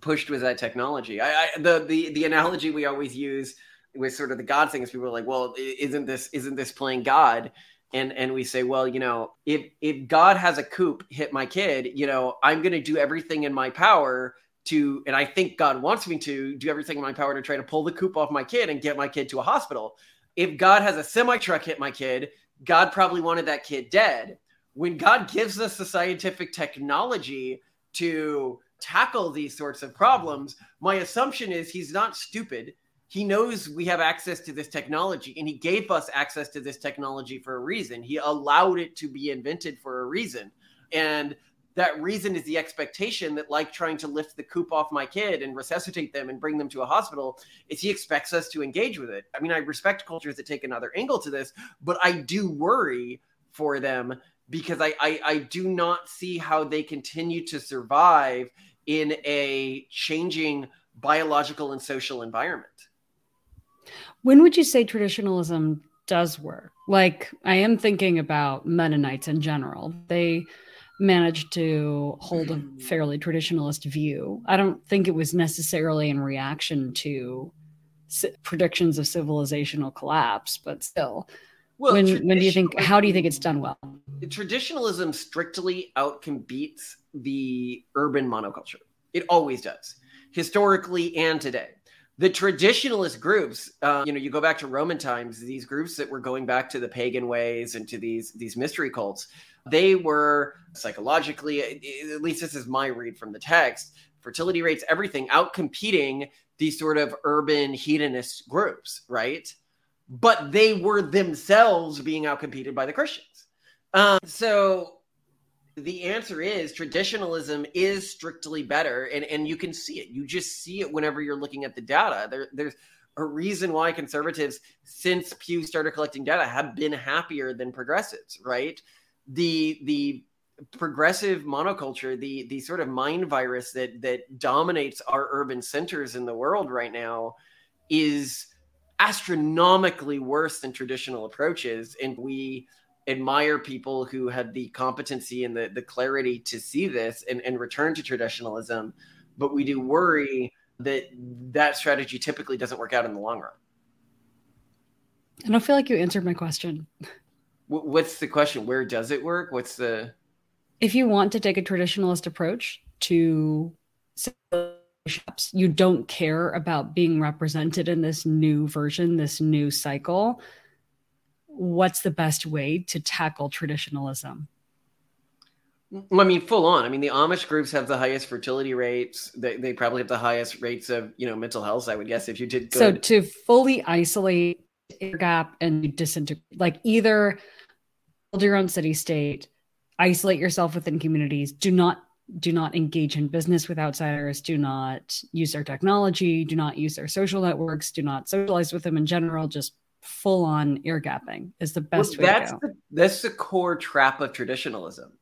pushed 0.00 0.30
with 0.30 0.40
that 0.40 0.58
technology. 0.58 1.20
I, 1.20 1.28
I 1.28 1.48
the 1.58 1.84
the 1.86 2.12
the 2.12 2.24
analogy 2.24 2.70
we 2.70 2.86
always 2.86 3.16
use 3.16 3.54
with 3.96 4.14
sort 4.14 4.30
of 4.30 4.38
the 4.38 4.44
god 4.44 4.70
thing 4.70 4.82
is 4.82 4.90
people 4.90 5.06
are 5.06 5.10
like 5.10 5.26
well 5.26 5.54
isn't 5.56 6.06
this 6.06 6.28
isn't 6.32 6.56
this 6.56 6.72
playing 6.72 7.02
god 7.02 7.50
and 7.94 8.12
and 8.12 8.32
we 8.32 8.44
say 8.44 8.62
well 8.62 8.86
you 8.86 9.00
know 9.00 9.32
if 9.46 9.62
if 9.80 10.06
god 10.08 10.36
has 10.36 10.58
a 10.58 10.62
coop 10.62 11.04
hit 11.10 11.32
my 11.32 11.46
kid 11.46 11.88
you 11.94 12.06
know 12.06 12.36
i'm 12.42 12.60
going 12.62 12.72
to 12.72 12.82
do 12.82 12.96
everything 12.96 13.44
in 13.44 13.52
my 13.52 13.70
power 13.70 14.34
to 14.64 15.02
and 15.06 15.16
i 15.16 15.24
think 15.24 15.56
god 15.56 15.80
wants 15.80 16.06
me 16.06 16.18
to 16.18 16.56
do 16.56 16.68
everything 16.68 16.96
in 16.96 17.02
my 17.02 17.12
power 17.12 17.34
to 17.34 17.42
try 17.42 17.56
to 17.56 17.62
pull 17.62 17.82
the 17.82 17.92
coop 17.92 18.16
off 18.16 18.30
my 18.30 18.44
kid 18.44 18.68
and 18.68 18.82
get 18.82 18.96
my 18.96 19.08
kid 19.08 19.28
to 19.28 19.40
a 19.40 19.42
hospital. 19.42 19.96
If 20.36 20.56
god 20.58 20.82
has 20.82 20.96
a 20.96 21.04
semi 21.04 21.38
truck 21.38 21.64
hit 21.64 21.78
my 21.78 21.90
kid 21.90 22.30
god 22.64 22.92
probably 22.92 23.20
wanted 23.20 23.46
that 23.46 23.64
kid 23.64 23.90
dead. 23.90 24.38
When 24.74 24.96
god 24.96 25.30
gives 25.30 25.58
us 25.58 25.76
the 25.76 25.84
scientific 25.84 26.52
technology 26.52 27.62
to 27.94 28.60
tackle 28.80 29.30
these 29.30 29.56
sorts 29.56 29.82
of 29.82 29.94
problems 29.94 30.54
my 30.80 30.96
assumption 30.96 31.50
is 31.50 31.68
he's 31.68 31.92
not 31.92 32.16
stupid 32.16 32.74
he 33.08 33.24
knows 33.24 33.68
we 33.70 33.86
have 33.86 34.00
access 34.00 34.40
to 34.40 34.52
this 34.52 34.68
technology 34.68 35.34
and 35.38 35.48
he 35.48 35.54
gave 35.54 35.90
us 35.90 36.10
access 36.12 36.50
to 36.50 36.60
this 36.60 36.76
technology 36.76 37.38
for 37.38 37.56
a 37.56 37.60
reason. 37.60 38.02
He 38.02 38.18
allowed 38.18 38.78
it 38.78 38.96
to 38.96 39.08
be 39.08 39.30
invented 39.30 39.78
for 39.78 40.00
a 40.00 40.06
reason. 40.06 40.50
And 40.92 41.34
that 41.74 42.00
reason 42.02 42.34
is 42.34 42.42
the 42.42 42.58
expectation 42.58 43.36
that 43.36 43.50
like 43.50 43.72
trying 43.72 43.96
to 43.96 44.08
lift 44.08 44.36
the 44.36 44.42
coop 44.42 44.72
off 44.72 44.90
my 44.90 45.06
kid 45.06 45.42
and 45.42 45.56
resuscitate 45.56 46.12
them 46.12 46.28
and 46.28 46.40
bring 46.40 46.58
them 46.58 46.68
to 46.68 46.82
a 46.82 46.86
hospital 46.86 47.38
is 47.68 47.80
he 47.80 47.88
expects 47.88 48.32
us 48.32 48.48
to 48.48 48.64
engage 48.64 48.98
with 48.98 49.10
it 49.10 49.26
i 49.36 49.40
mean 49.40 49.52
i 49.52 49.58
respect 49.58 50.04
cultures 50.04 50.34
that 50.34 50.44
take 50.44 50.64
another 50.64 50.90
angle 50.96 51.20
to 51.20 51.30
this 51.30 51.52
but 51.80 51.96
i 52.02 52.10
do 52.10 52.50
worry 52.50 53.20
for 53.52 53.78
them 53.78 54.12
because 54.50 54.80
i 54.80 54.92
i, 55.00 55.20
I 55.24 55.38
do 55.38 55.68
not 55.68 56.08
see 56.08 56.36
how 56.36 56.64
they 56.64 56.82
continue 56.82 57.46
to 57.46 57.60
survive 57.60 58.50
in 58.86 59.12
a 59.24 59.86
changing 59.88 60.66
biological 60.96 61.70
and 61.70 61.80
social 61.80 62.22
environment 62.22 62.87
when 64.22 64.42
would 64.42 64.56
you 64.56 64.64
say 64.64 64.84
traditionalism 64.84 65.82
does 66.06 66.38
work? 66.38 66.72
Like, 66.88 67.30
I 67.44 67.56
am 67.56 67.78
thinking 67.78 68.18
about 68.18 68.66
Mennonites 68.66 69.28
in 69.28 69.40
general. 69.40 69.94
They 70.08 70.44
managed 71.00 71.52
to 71.52 72.16
hold 72.20 72.50
a 72.50 72.62
fairly 72.80 73.18
traditionalist 73.18 73.84
view. 73.84 74.42
I 74.46 74.56
don't 74.56 74.84
think 74.88 75.06
it 75.06 75.14
was 75.14 75.34
necessarily 75.34 76.10
in 76.10 76.18
reaction 76.18 76.92
to 76.94 77.52
predictions 78.42 78.98
of 78.98 79.04
civilizational 79.04 79.94
collapse, 79.94 80.58
but 80.58 80.82
still. 80.82 81.28
Well, 81.78 81.92
when, 81.92 82.26
when 82.26 82.38
do 82.38 82.44
you 82.44 82.50
think? 82.50 82.78
How 82.80 83.00
do 83.00 83.06
you 83.06 83.12
think 83.12 83.26
it's 83.26 83.38
done 83.38 83.60
well? 83.60 83.78
Traditionalism 84.28 85.12
strictly 85.12 85.92
outcompetes 85.96 86.96
the 87.14 87.84
urban 87.94 88.28
monoculture. 88.28 88.76
It 89.12 89.24
always 89.28 89.60
does, 89.60 89.94
historically 90.32 91.16
and 91.16 91.40
today 91.40 91.68
the 92.18 92.28
traditionalist 92.28 93.20
groups 93.20 93.70
uh, 93.82 94.02
you 94.04 94.12
know 94.12 94.18
you 94.18 94.30
go 94.30 94.40
back 94.40 94.58
to 94.58 94.66
roman 94.66 94.98
times 94.98 95.40
these 95.40 95.64
groups 95.64 95.96
that 95.96 96.10
were 96.10 96.20
going 96.20 96.44
back 96.44 96.68
to 96.68 96.80
the 96.80 96.88
pagan 96.88 97.28
ways 97.28 97.74
and 97.74 97.88
to 97.88 97.98
these 97.98 98.32
these 98.32 98.56
mystery 98.56 98.90
cults 98.90 99.28
they 99.70 99.94
were 99.94 100.54
psychologically 100.74 101.62
at 102.12 102.22
least 102.22 102.40
this 102.40 102.54
is 102.54 102.66
my 102.66 102.86
read 102.86 103.16
from 103.16 103.32
the 103.32 103.38
text 103.38 103.92
fertility 104.20 104.62
rates 104.62 104.84
everything 104.88 105.28
out 105.30 105.52
competing 105.52 106.28
these 106.58 106.78
sort 106.78 106.98
of 106.98 107.14
urban 107.24 107.72
hedonist 107.72 108.48
groups 108.48 109.02
right? 109.08 109.52
But 110.10 110.52
they 110.52 110.74
were 110.74 111.02
themselves 111.02 112.00
being 112.00 112.24
outcompeted 112.24 112.74
by 112.74 112.86
the 112.86 112.92
christians. 112.92 113.46
Um, 113.94 114.18
so 114.24 114.97
the 115.82 116.04
answer 116.04 116.40
is 116.40 116.72
traditionalism 116.72 117.66
is 117.74 118.10
strictly 118.10 118.62
better 118.62 119.04
and, 119.06 119.24
and 119.24 119.46
you 119.46 119.56
can 119.56 119.72
see 119.72 120.00
it 120.00 120.08
you 120.08 120.26
just 120.26 120.62
see 120.62 120.80
it 120.80 120.92
whenever 120.92 121.20
you're 121.20 121.40
looking 121.40 121.64
at 121.64 121.74
the 121.74 121.80
data 121.80 122.26
there, 122.30 122.48
there's 122.52 122.74
a 123.18 123.24
reason 123.24 123.72
why 123.72 123.92
conservatives, 123.92 124.60
since 124.84 125.34
Pew 125.38 125.64
started 125.64 125.90
collecting 125.90 126.24
data, 126.24 126.46
have 126.46 126.74
been 126.74 126.92
happier 126.92 127.52
than 127.52 127.72
progressives, 127.72 128.38
right? 128.44 128.80
The 129.26 129.80
the 129.82 130.24
progressive 130.78 131.42
monoculture, 131.42 132.18
the 132.18 132.46
the 132.48 132.60
sort 132.60 132.80
of 132.80 132.88
mind 132.88 133.26
virus 133.26 133.72
that 133.72 134.00
that 134.02 134.38
dominates 134.38 135.00
our 135.02 135.28
urban 135.32 135.60
centers 135.60 136.16
in 136.16 136.24
the 136.24 136.34
world 136.34 136.70
right 136.70 136.92
now, 136.92 137.34
is 137.90 138.46
astronomically 139.00 140.18
worse 140.20 140.60
than 140.60 140.72
traditional 140.72 141.24
approaches, 141.26 141.96
and 142.02 142.16
we 142.16 142.68
admire 143.08 143.58
people 143.58 144.04
who 144.04 144.28
had 144.28 144.54
the 144.54 144.68
competency 144.68 145.44
and 145.44 145.56
the, 145.56 145.70
the 145.74 145.82
clarity 145.82 146.38
to 146.38 146.60
see 146.60 146.86
this 146.86 147.24
and, 147.28 147.40
and 147.40 147.58
return 147.58 147.94
to 147.94 148.02
traditionalism 148.02 148.92
but 149.38 149.54
we 149.54 149.64
do 149.64 149.80
worry 149.80 150.52
that 150.80 151.04
that 151.52 151.76
strategy 151.76 152.18
typically 152.18 152.56
doesn't 152.56 152.78
work 152.78 152.92
out 152.92 153.04
in 153.04 153.14
the 153.14 153.20
long 153.20 153.40
run. 153.40 153.52
I 155.44 155.48
don't 155.48 155.62
feel 155.62 155.76
like 155.76 155.88
you 155.88 155.96
answered 155.96 156.24
my 156.24 156.34
question. 156.34 156.86
What's 157.68 158.18
the 158.18 158.26
question? 158.26 158.66
Where 158.66 158.84
does 158.84 159.10
it 159.10 159.22
work? 159.22 159.52
What's 159.52 159.76
the. 159.76 160.12
If 160.80 160.94
you 160.94 161.08
want 161.08 161.32
to 161.32 161.40
take 161.40 161.56
a 161.56 161.62
traditionalist 161.62 162.26
approach 162.26 162.82
to 163.00 163.72
shops, 165.06 165.50
you 165.52 165.68
don't 165.68 166.06
care 166.08 166.50
about 166.50 166.94
being 166.94 167.20
represented 167.20 167.88
in 167.88 168.00
this 168.00 168.26
new 168.26 168.68
version, 168.68 169.16
this 169.16 169.40
new 169.40 169.70
cycle. 169.70 170.40
What's 171.58 172.02
the 172.02 172.12
best 172.12 172.46
way 172.46 172.78
to 172.88 173.00
tackle 173.00 173.50
traditionalism? 173.50 174.46
I 176.12 176.24
mean, 176.24 176.42
full 176.42 176.66
on. 176.66 176.84
I 176.84 176.88
mean, 176.88 177.00
the 177.00 177.08
Amish 177.08 177.48
groups 177.48 177.72
have 177.72 177.88
the 177.88 177.96
highest 177.96 178.26
fertility 178.26 178.74
rates. 178.74 179.32
They, 179.34 179.56
they 179.56 179.72
probably 179.72 180.00
have 180.02 180.08
the 180.08 180.18
highest 180.18 180.60
rates 180.60 180.88
of, 180.88 181.12
you 181.16 181.26
know, 181.26 181.34
mental 181.34 181.62
health, 181.62 181.88
I 181.88 181.96
would 181.96 182.06
guess, 182.06 182.28
if 182.28 182.38
you 182.38 182.46
did. 182.46 182.72
So 182.72 182.92
to 182.92 183.22
fully 183.22 183.82
isolate 183.82 184.60
gap 185.18 185.56
and 185.60 185.96
disintegrate, 185.96 186.60
like 186.60 186.78
either 186.84 187.38
build 188.30 188.42
your 188.42 188.54
own 188.54 188.68
city 188.68 188.94
state, 188.94 189.48
isolate 189.98 190.38
yourself 190.38 190.74
within 190.76 190.98
communities, 190.98 191.52
do 191.52 191.72
not 191.72 192.04
do 192.38 192.52
not 192.52 192.76
engage 192.76 193.16
in 193.16 193.26
business 193.26 193.68
with 193.68 193.78
outsiders, 193.78 194.42
do 194.42 194.58
not 194.58 195.18
use 195.32 195.52
their 195.52 195.64
technology, 195.64 196.44
do 196.44 196.54
not 196.54 196.76
use 196.76 196.94
their 196.94 197.08
social 197.08 197.40
networks, 197.40 197.90
do 197.90 198.02
not 198.02 198.28
socialize 198.28 198.70
with 198.70 198.82
them 198.82 198.98
in 198.98 199.06
general, 199.06 199.48
just 199.48 199.72
full 200.00 200.44
on 200.44 200.80
air 200.84 201.00
gapping 201.00 201.50
is 201.60 201.72
the 201.72 201.80
best 201.80 202.18
well, 202.18 202.26
way 202.26 202.32
that's 202.32 202.50
to 202.50 202.58
go. 202.58 202.68
The, 202.68 202.76
that's 202.90 203.22
the 203.22 203.30
core 203.30 203.76
trap 203.76 204.20
of 204.20 204.32
traditionalism 204.32 205.12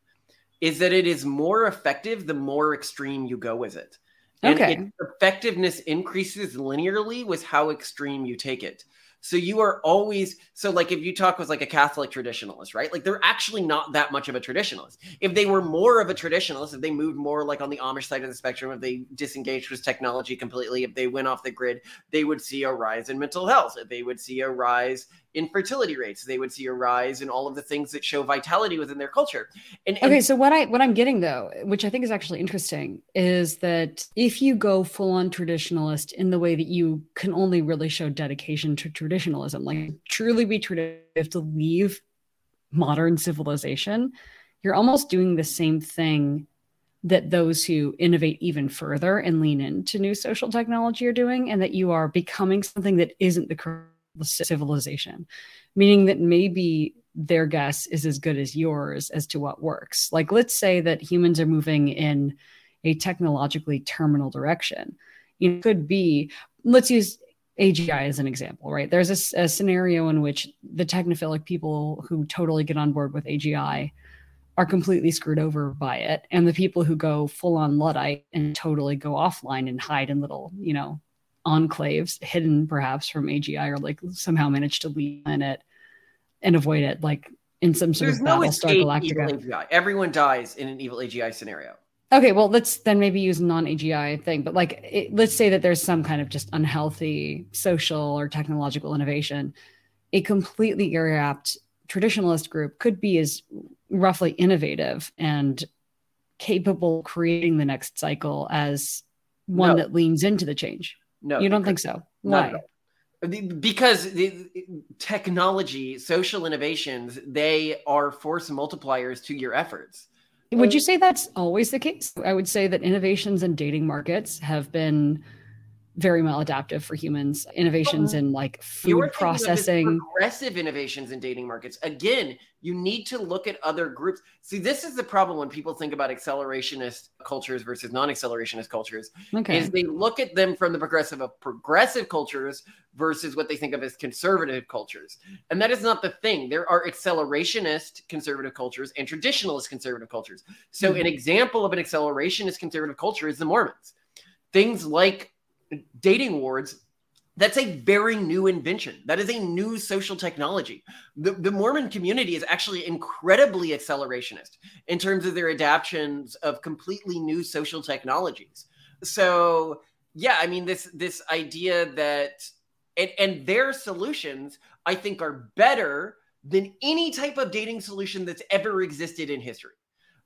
is 0.60 0.78
that 0.78 0.92
it 0.92 1.06
is 1.06 1.24
more 1.24 1.66
effective 1.66 2.26
the 2.26 2.34
more 2.34 2.74
extreme 2.74 3.26
you 3.26 3.36
go 3.36 3.56
with 3.56 3.76
it. 3.76 3.98
And 4.42 4.54
okay. 4.54 4.90
effectiveness 5.00 5.80
increases 5.80 6.56
linearly 6.56 7.24
with 7.24 7.44
how 7.44 7.70
extreme 7.70 8.24
you 8.24 8.36
take 8.36 8.62
it. 8.62 8.84
So 9.26 9.36
you 9.36 9.58
are 9.58 9.80
always 9.80 10.36
so 10.54 10.70
like 10.70 10.92
if 10.92 11.00
you 11.00 11.12
talk 11.12 11.40
with 11.40 11.48
like 11.48 11.60
a 11.60 11.66
Catholic 11.66 12.12
traditionalist, 12.12 12.76
right? 12.76 12.92
Like 12.92 13.02
they're 13.02 13.20
actually 13.24 13.62
not 13.62 13.92
that 13.92 14.12
much 14.12 14.28
of 14.28 14.36
a 14.36 14.40
traditionalist. 14.40 14.98
If 15.20 15.34
they 15.34 15.46
were 15.46 15.60
more 15.60 16.00
of 16.00 16.08
a 16.08 16.14
traditionalist, 16.14 16.74
if 16.74 16.80
they 16.80 16.92
moved 16.92 17.18
more 17.18 17.44
like 17.44 17.60
on 17.60 17.68
the 17.68 17.78
Amish 17.78 18.06
side 18.06 18.22
of 18.22 18.28
the 18.28 18.36
spectrum, 18.36 18.70
if 18.70 18.80
they 18.80 19.02
disengaged 19.16 19.70
with 19.70 19.84
technology 19.84 20.36
completely, 20.36 20.84
if 20.84 20.94
they 20.94 21.08
went 21.08 21.26
off 21.26 21.42
the 21.42 21.50
grid, 21.50 21.80
they 22.12 22.22
would 22.22 22.40
see 22.40 22.62
a 22.62 22.72
rise 22.72 23.08
in 23.08 23.18
mental 23.18 23.48
health. 23.48 23.76
They 23.90 24.04
would 24.04 24.20
see 24.20 24.42
a 24.42 24.48
rise 24.48 25.06
infertility 25.37 25.96
rates. 25.96 26.25
They 26.25 26.38
would 26.38 26.53
see 26.53 26.66
a 26.66 26.72
rise 26.72 27.22
in 27.22 27.29
all 27.29 27.46
of 27.46 27.55
the 27.55 27.62
things 27.62 27.92
that 27.92 28.05
show 28.05 28.22
vitality 28.22 28.79
within 28.79 28.99
their 28.99 29.09
culture. 29.09 29.49
And, 29.87 29.96
and 29.99 30.11
okay, 30.11 30.20
so 30.20 30.35
what 30.35 30.53
I 30.53 30.64
what 30.64 30.81
I'm 30.81 30.94
getting 30.94 31.20
though, 31.20 31.51
which 31.64 31.85
I 31.85 31.90
think 31.90 32.05
is 32.05 32.11
actually 32.11 32.40
interesting, 32.40 33.03
is 33.14 33.59
that 33.59 34.07
if 34.16 34.42
you 34.42 34.57
go 34.57 34.83
full 34.83 35.12
on 35.12 35.31
traditionalist 35.31 36.12
in 36.12 36.31
the 36.31 36.38
way 36.38 36.57
that 36.57 36.66
you 36.66 37.05
can 37.14 37.33
only 37.33 37.62
really 37.62 37.88
show 37.88 38.09
dedication 38.09 38.75
to 38.77 38.88
traditionalism, 38.88 39.64
like 39.64 39.92
truly 40.09 40.44
be 40.44 40.59
traditional, 40.59 41.05
to 41.31 41.38
leave 41.38 42.01
modern 42.72 43.16
civilization. 43.16 44.12
You're 44.62 44.75
almost 44.75 45.09
doing 45.09 45.37
the 45.37 45.44
same 45.44 45.81
thing 45.81 46.46
that 47.05 47.31
those 47.31 47.64
who 47.64 47.94
innovate 47.99 48.38
even 48.40 48.68
further 48.68 49.18
and 49.18 49.40
lean 49.40 49.61
into 49.61 49.99
new 49.99 50.14
social 50.14 50.51
technology 50.51 51.07
are 51.07 51.12
doing, 51.12 51.51
and 51.51 51.62
that 51.62 51.72
you 51.72 51.92
are 51.92 52.09
becoming 52.09 52.62
something 52.62 52.96
that 52.96 53.12
isn't 53.20 53.49
the 53.49 53.55
current 53.55 53.87
civilization, 54.24 55.26
meaning 55.74 56.07
that 56.07 56.18
maybe 56.18 56.94
their 57.14 57.46
guess 57.46 57.87
is 57.87 58.05
as 58.05 58.18
good 58.18 58.37
as 58.37 58.55
yours 58.55 59.11
as 59.11 59.26
to 59.29 59.40
what 59.40 59.62
works. 59.62 60.12
Like, 60.12 60.33
let's 60.33 60.55
say 60.55 60.81
that 60.81 61.00
humans 61.00 61.40
are 61.40 61.46
moving 61.46 61.88
in 61.88 62.37
a 62.85 62.94
technologically 62.94 63.81
terminal 63.81 64.31
direction. 64.31 64.96
It 65.40 65.62
could 65.62 65.88
be, 65.88 66.31
let's 66.62 66.90
use 66.90 67.18
AGI 67.59 68.09
as 68.09 68.18
an 68.18 68.26
example, 68.26 68.70
right? 68.70 68.90
There's 68.90 69.35
a, 69.35 69.42
a 69.42 69.48
scenario 69.48 70.09
in 70.09 70.20
which 70.20 70.48
the 70.62 70.85
technophilic 70.85 71.44
people 71.44 72.05
who 72.09 72.26
totally 72.26 72.64
get 72.64 72.76
on 72.76 72.92
board 72.92 73.14
with 73.14 73.24
AGI 73.24 73.92
are 74.59 74.66
completely 74.66 75.11
screwed 75.11 75.38
over 75.38 75.70
by 75.70 75.96
it. 75.96 76.26
And 76.31 76.46
the 76.46 76.52
people 76.52 76.85
who 76.85 76.96
go 76.96 77.26
full 77.26 77.57
on 77.57 77.79
Luddite 77.79 78.24
and 78.33 78.55
totally 78.55 78.96
go 78.96 79.12
offline 79.12 79.68
and 79.68 79.81
hide 79.81 80.11
in 80.11 80.20
little, 80.20 80.52
you 80.59 80.74
know, 80.74 81.00
enclaves 81.46 82.22
hidden 82.22 82.66
perhaps 82.66 83.09
from 83.09 83.26
AGI 83.26 83.70
or 83.70 83.78
like 83.78 84.00
somehow 84.11 84.48
manage 84.48 84.80
to 84.80 84.88
leave 84.88 85.26
in 85.26 85.42
it 85.42 85.62
and 86.42 86.56
avoid 86.56 86.82
it 86.82 87.02
like 87.02 87.30
in 87.62 87.72
some 87.74 87.94
sort 87.94 88.09
There's 88.09 88.18
of 88.18 88.24
no 88.24 88.40
Battlestar 88.40 88.85
Galactica. 88.85 89.66
Everyone 89.70 90.12
dies 90.12 90.56
in 90.56 90.68
an 90.68 90.80
evil 90.80 90.98
AGI 90.98 91.32
scenario. 91.32 91.74
Okay, 92.12 92.32
well, 92.32 92.48
let's 92.48 92.78
then 92.78 93.00
maybe 93.00 93.20
use 93.20 93.40
non 93.40 93.64
AGI 93.64 94.22
thing, 94.22 94.42
but 94.42 94.54
like, 94.54 94.80
it, 94.85 95.14
let's 95.14 95.35
say 95.35 95.50
that 95.50 95.62
there's 95.62 95.82
some 95.82 96.04
kind 96.04 96.20
of 96.20 96.28
just 96.28 96.48
unhealthy 96.52 97.46
social 97.52 98.18
or 98.18 98.28
technological 98.28 98.94
innovation. 98.94 99.54
A 100.12 100.20
completely 100.20 100.90
gapped 100.90 101.59
traditionalist 101.88 102.48
group 102.48 102.78
could 102.78 103.00
be 103.00 103.18
as 103.18 103.42
roughly 103.90 104.30
innovative 104.32 105.12
and 105.18 105.62
capable 106.38 107.00
of 107.00 107.04
creating 107.04 107.56
the 107.56 107.64
next 107.64 107.98
cycle 107.98 108.46
as 108.50 109.02
one 109.46 109.70
no. 109.70 109.76
that 109.76 109.92
leans 109.92 110.22
into 110.22 110.44
the 110.44 110.54
change. 110.54 110.96
No, 111.26 111.40
you 111.40 111.48
don't 111.48 111.64
think 111.64 111.80
so? 111.80 112.02
Why? 112.22 112.54
Because 113.20 114.12
the 114.12 114.48
technology, 114.98 115.98
social 115.98 116.46
innovations, 116.46 117.18
they 117.26 117.82
are 117.86 118.12
force 118.12 118.48
multipliers 118.48 119.24
to 119.24 119.34
your 119.34 119.52
efforts. 119.52 120.06
Would 120.52 120.72
you 120.72 120.78
say 120.78 120.96
that's 120.96 121.28
always 121.34 121.72
the 121.72 121.80
case? 121.80 122.12
I 122.24 122.32
would 122.32 122.48
say 122.48 122.68
that 122.68 122.82
innovations 122.82 123.42
in 123.42 123.56
dating 123.56 123.86
markets 123.86 124.38
have 124.38 124.70
been 124.70 125.24
very 125.96 126.22
maladaptive 126.22 126.82
for 126.82 126.94
humans. 126.94 127.46
Innovations 127.54 128.14
in 128.14 128.32
like 128.32 128.62
food 128.62 129.12
processing, 129.12 129.98
progressive 129.98 130.56
innovations 130.56 131.11
in 131.11 131.20
dating 131.20 131.46
markets. 131.46 131.78
Again, 131.82 132.37
you 132.61 132.74
need 132.74 133.04
to 133.04 133.18
look 133.18 133.46
at 133.46 133.59
other 133.62 133.88
groups. 133.88 134.20
See, 134.42 134.59
this 134.59 134.85
is 134.85 134.94
the 134.94 135.02
problem 135.02 135.38
when 135.38 135.48
people 135.48 135.72
think 135.74 135.92
about 135.92 136.11
accelerationist 136.11 137.11
cultures 137.24 137.62
versus 137.62 137.92
non-accelerationist 137.92 138.68
cultures. 138.68 139.11
Okay. 139.35 139.59
Is 139.59 139.70
they 139.70 139.85
look 139.85 140.20
at 140.20 140.35
them 140.35 140.56
from 140.56 140.72
the 140.72 140.78
progressive 140.78 141.20
of 141.20 141.38
progressive 141.40 142.09
cultures 142.09 142.62
versus 142.96 143.37
what 143.37 143.48
they 143.48 143.56
think 143.56 143.74
of 143.74 143.82
as 143.82 143.96
conservative 143.96 144.66
cultures. 144.68 145.18
And 145.50 145.61
that 145.61 145.70
is 145.70 145.82
not 145.82 146.02
the 146.02 146.11
thing. 146.22 146.48
There 146.48 146.68
are 146.68 146.87
accelerationist 146.87 148.09
conservative 148.09 148.54
cultures 148.54 148.92
and 148.96 149.06
traditionalist 149.06 149.68
conservative 149.68 150.09
cultures. 150.09 150.44
So 150.70 150.90
mm-hmm. 150.90 151.00
an 151.00 151.06
example 151.06 151.64
of 151.64 151.72
an 151.72 151.78
accelerationist 151.78 152.59
conservative 152.59 152.96
culture 152.96 153.28
is 153.28 153.38
the 153.38 153.44
Mormons. 153.44 153.94
Things 154.52 154.87
like 154.87 155.32
dating 156.00 156.40
wards 156.40 156.87
that's 157.38 157.59
a 157.59 157.76
very 157.81 158.16
new 158.16 158.46
invention. 158.46 159.02
That 159.05 159.18
is 159.18 159.29
a 159.29 159.38
new 159.38 159.76
social 159.76 160.16
technology. 160.16 160.83
The, 161.16 161.33
the, 161.33 161.50
Mormon 161.50 161.90
community 161.90 162.35
is 162.35 162.44
actually 162.48 162.87
incredibly 162.87 163.68
accelerationist 163.70 164.57
in 164.87 164.98
terms 164.98 165.26
of 165.26 165.35
their 165.35 165.50
adaptations 165.50 166.35
of 166.37 166.62
completely 166.62 167.18
new 167.18 167.42
social 167.42 167.83
technologies. 167.83 168.66
So, 169.02 169.83
yeah, 170.14 170.38
I 170.40 170.46
mean 170.46 170.64
this 170.64 170.88
this 170.94 171.20
idea 171.31 171.85
that 171.92 172.42
and, 172.96 173.11
and 173.18 173.46
their 173.46 173.74
solutions, 173.74 174.59
I 174.87 174.94
think, 174.94 175.20
are 175.20 175.50
better 175.57 176.16
than 176.42 176.72
any 176.81 177.11
type 177.11 177.37
of 177.37 177.50
dating 177.50 177.83
solution 177.83 178.24
that's 178.24 178.42
ever 178.50 178.81
existed 178.81 179.29
in 179.29 179.42
history. 179.42 179.74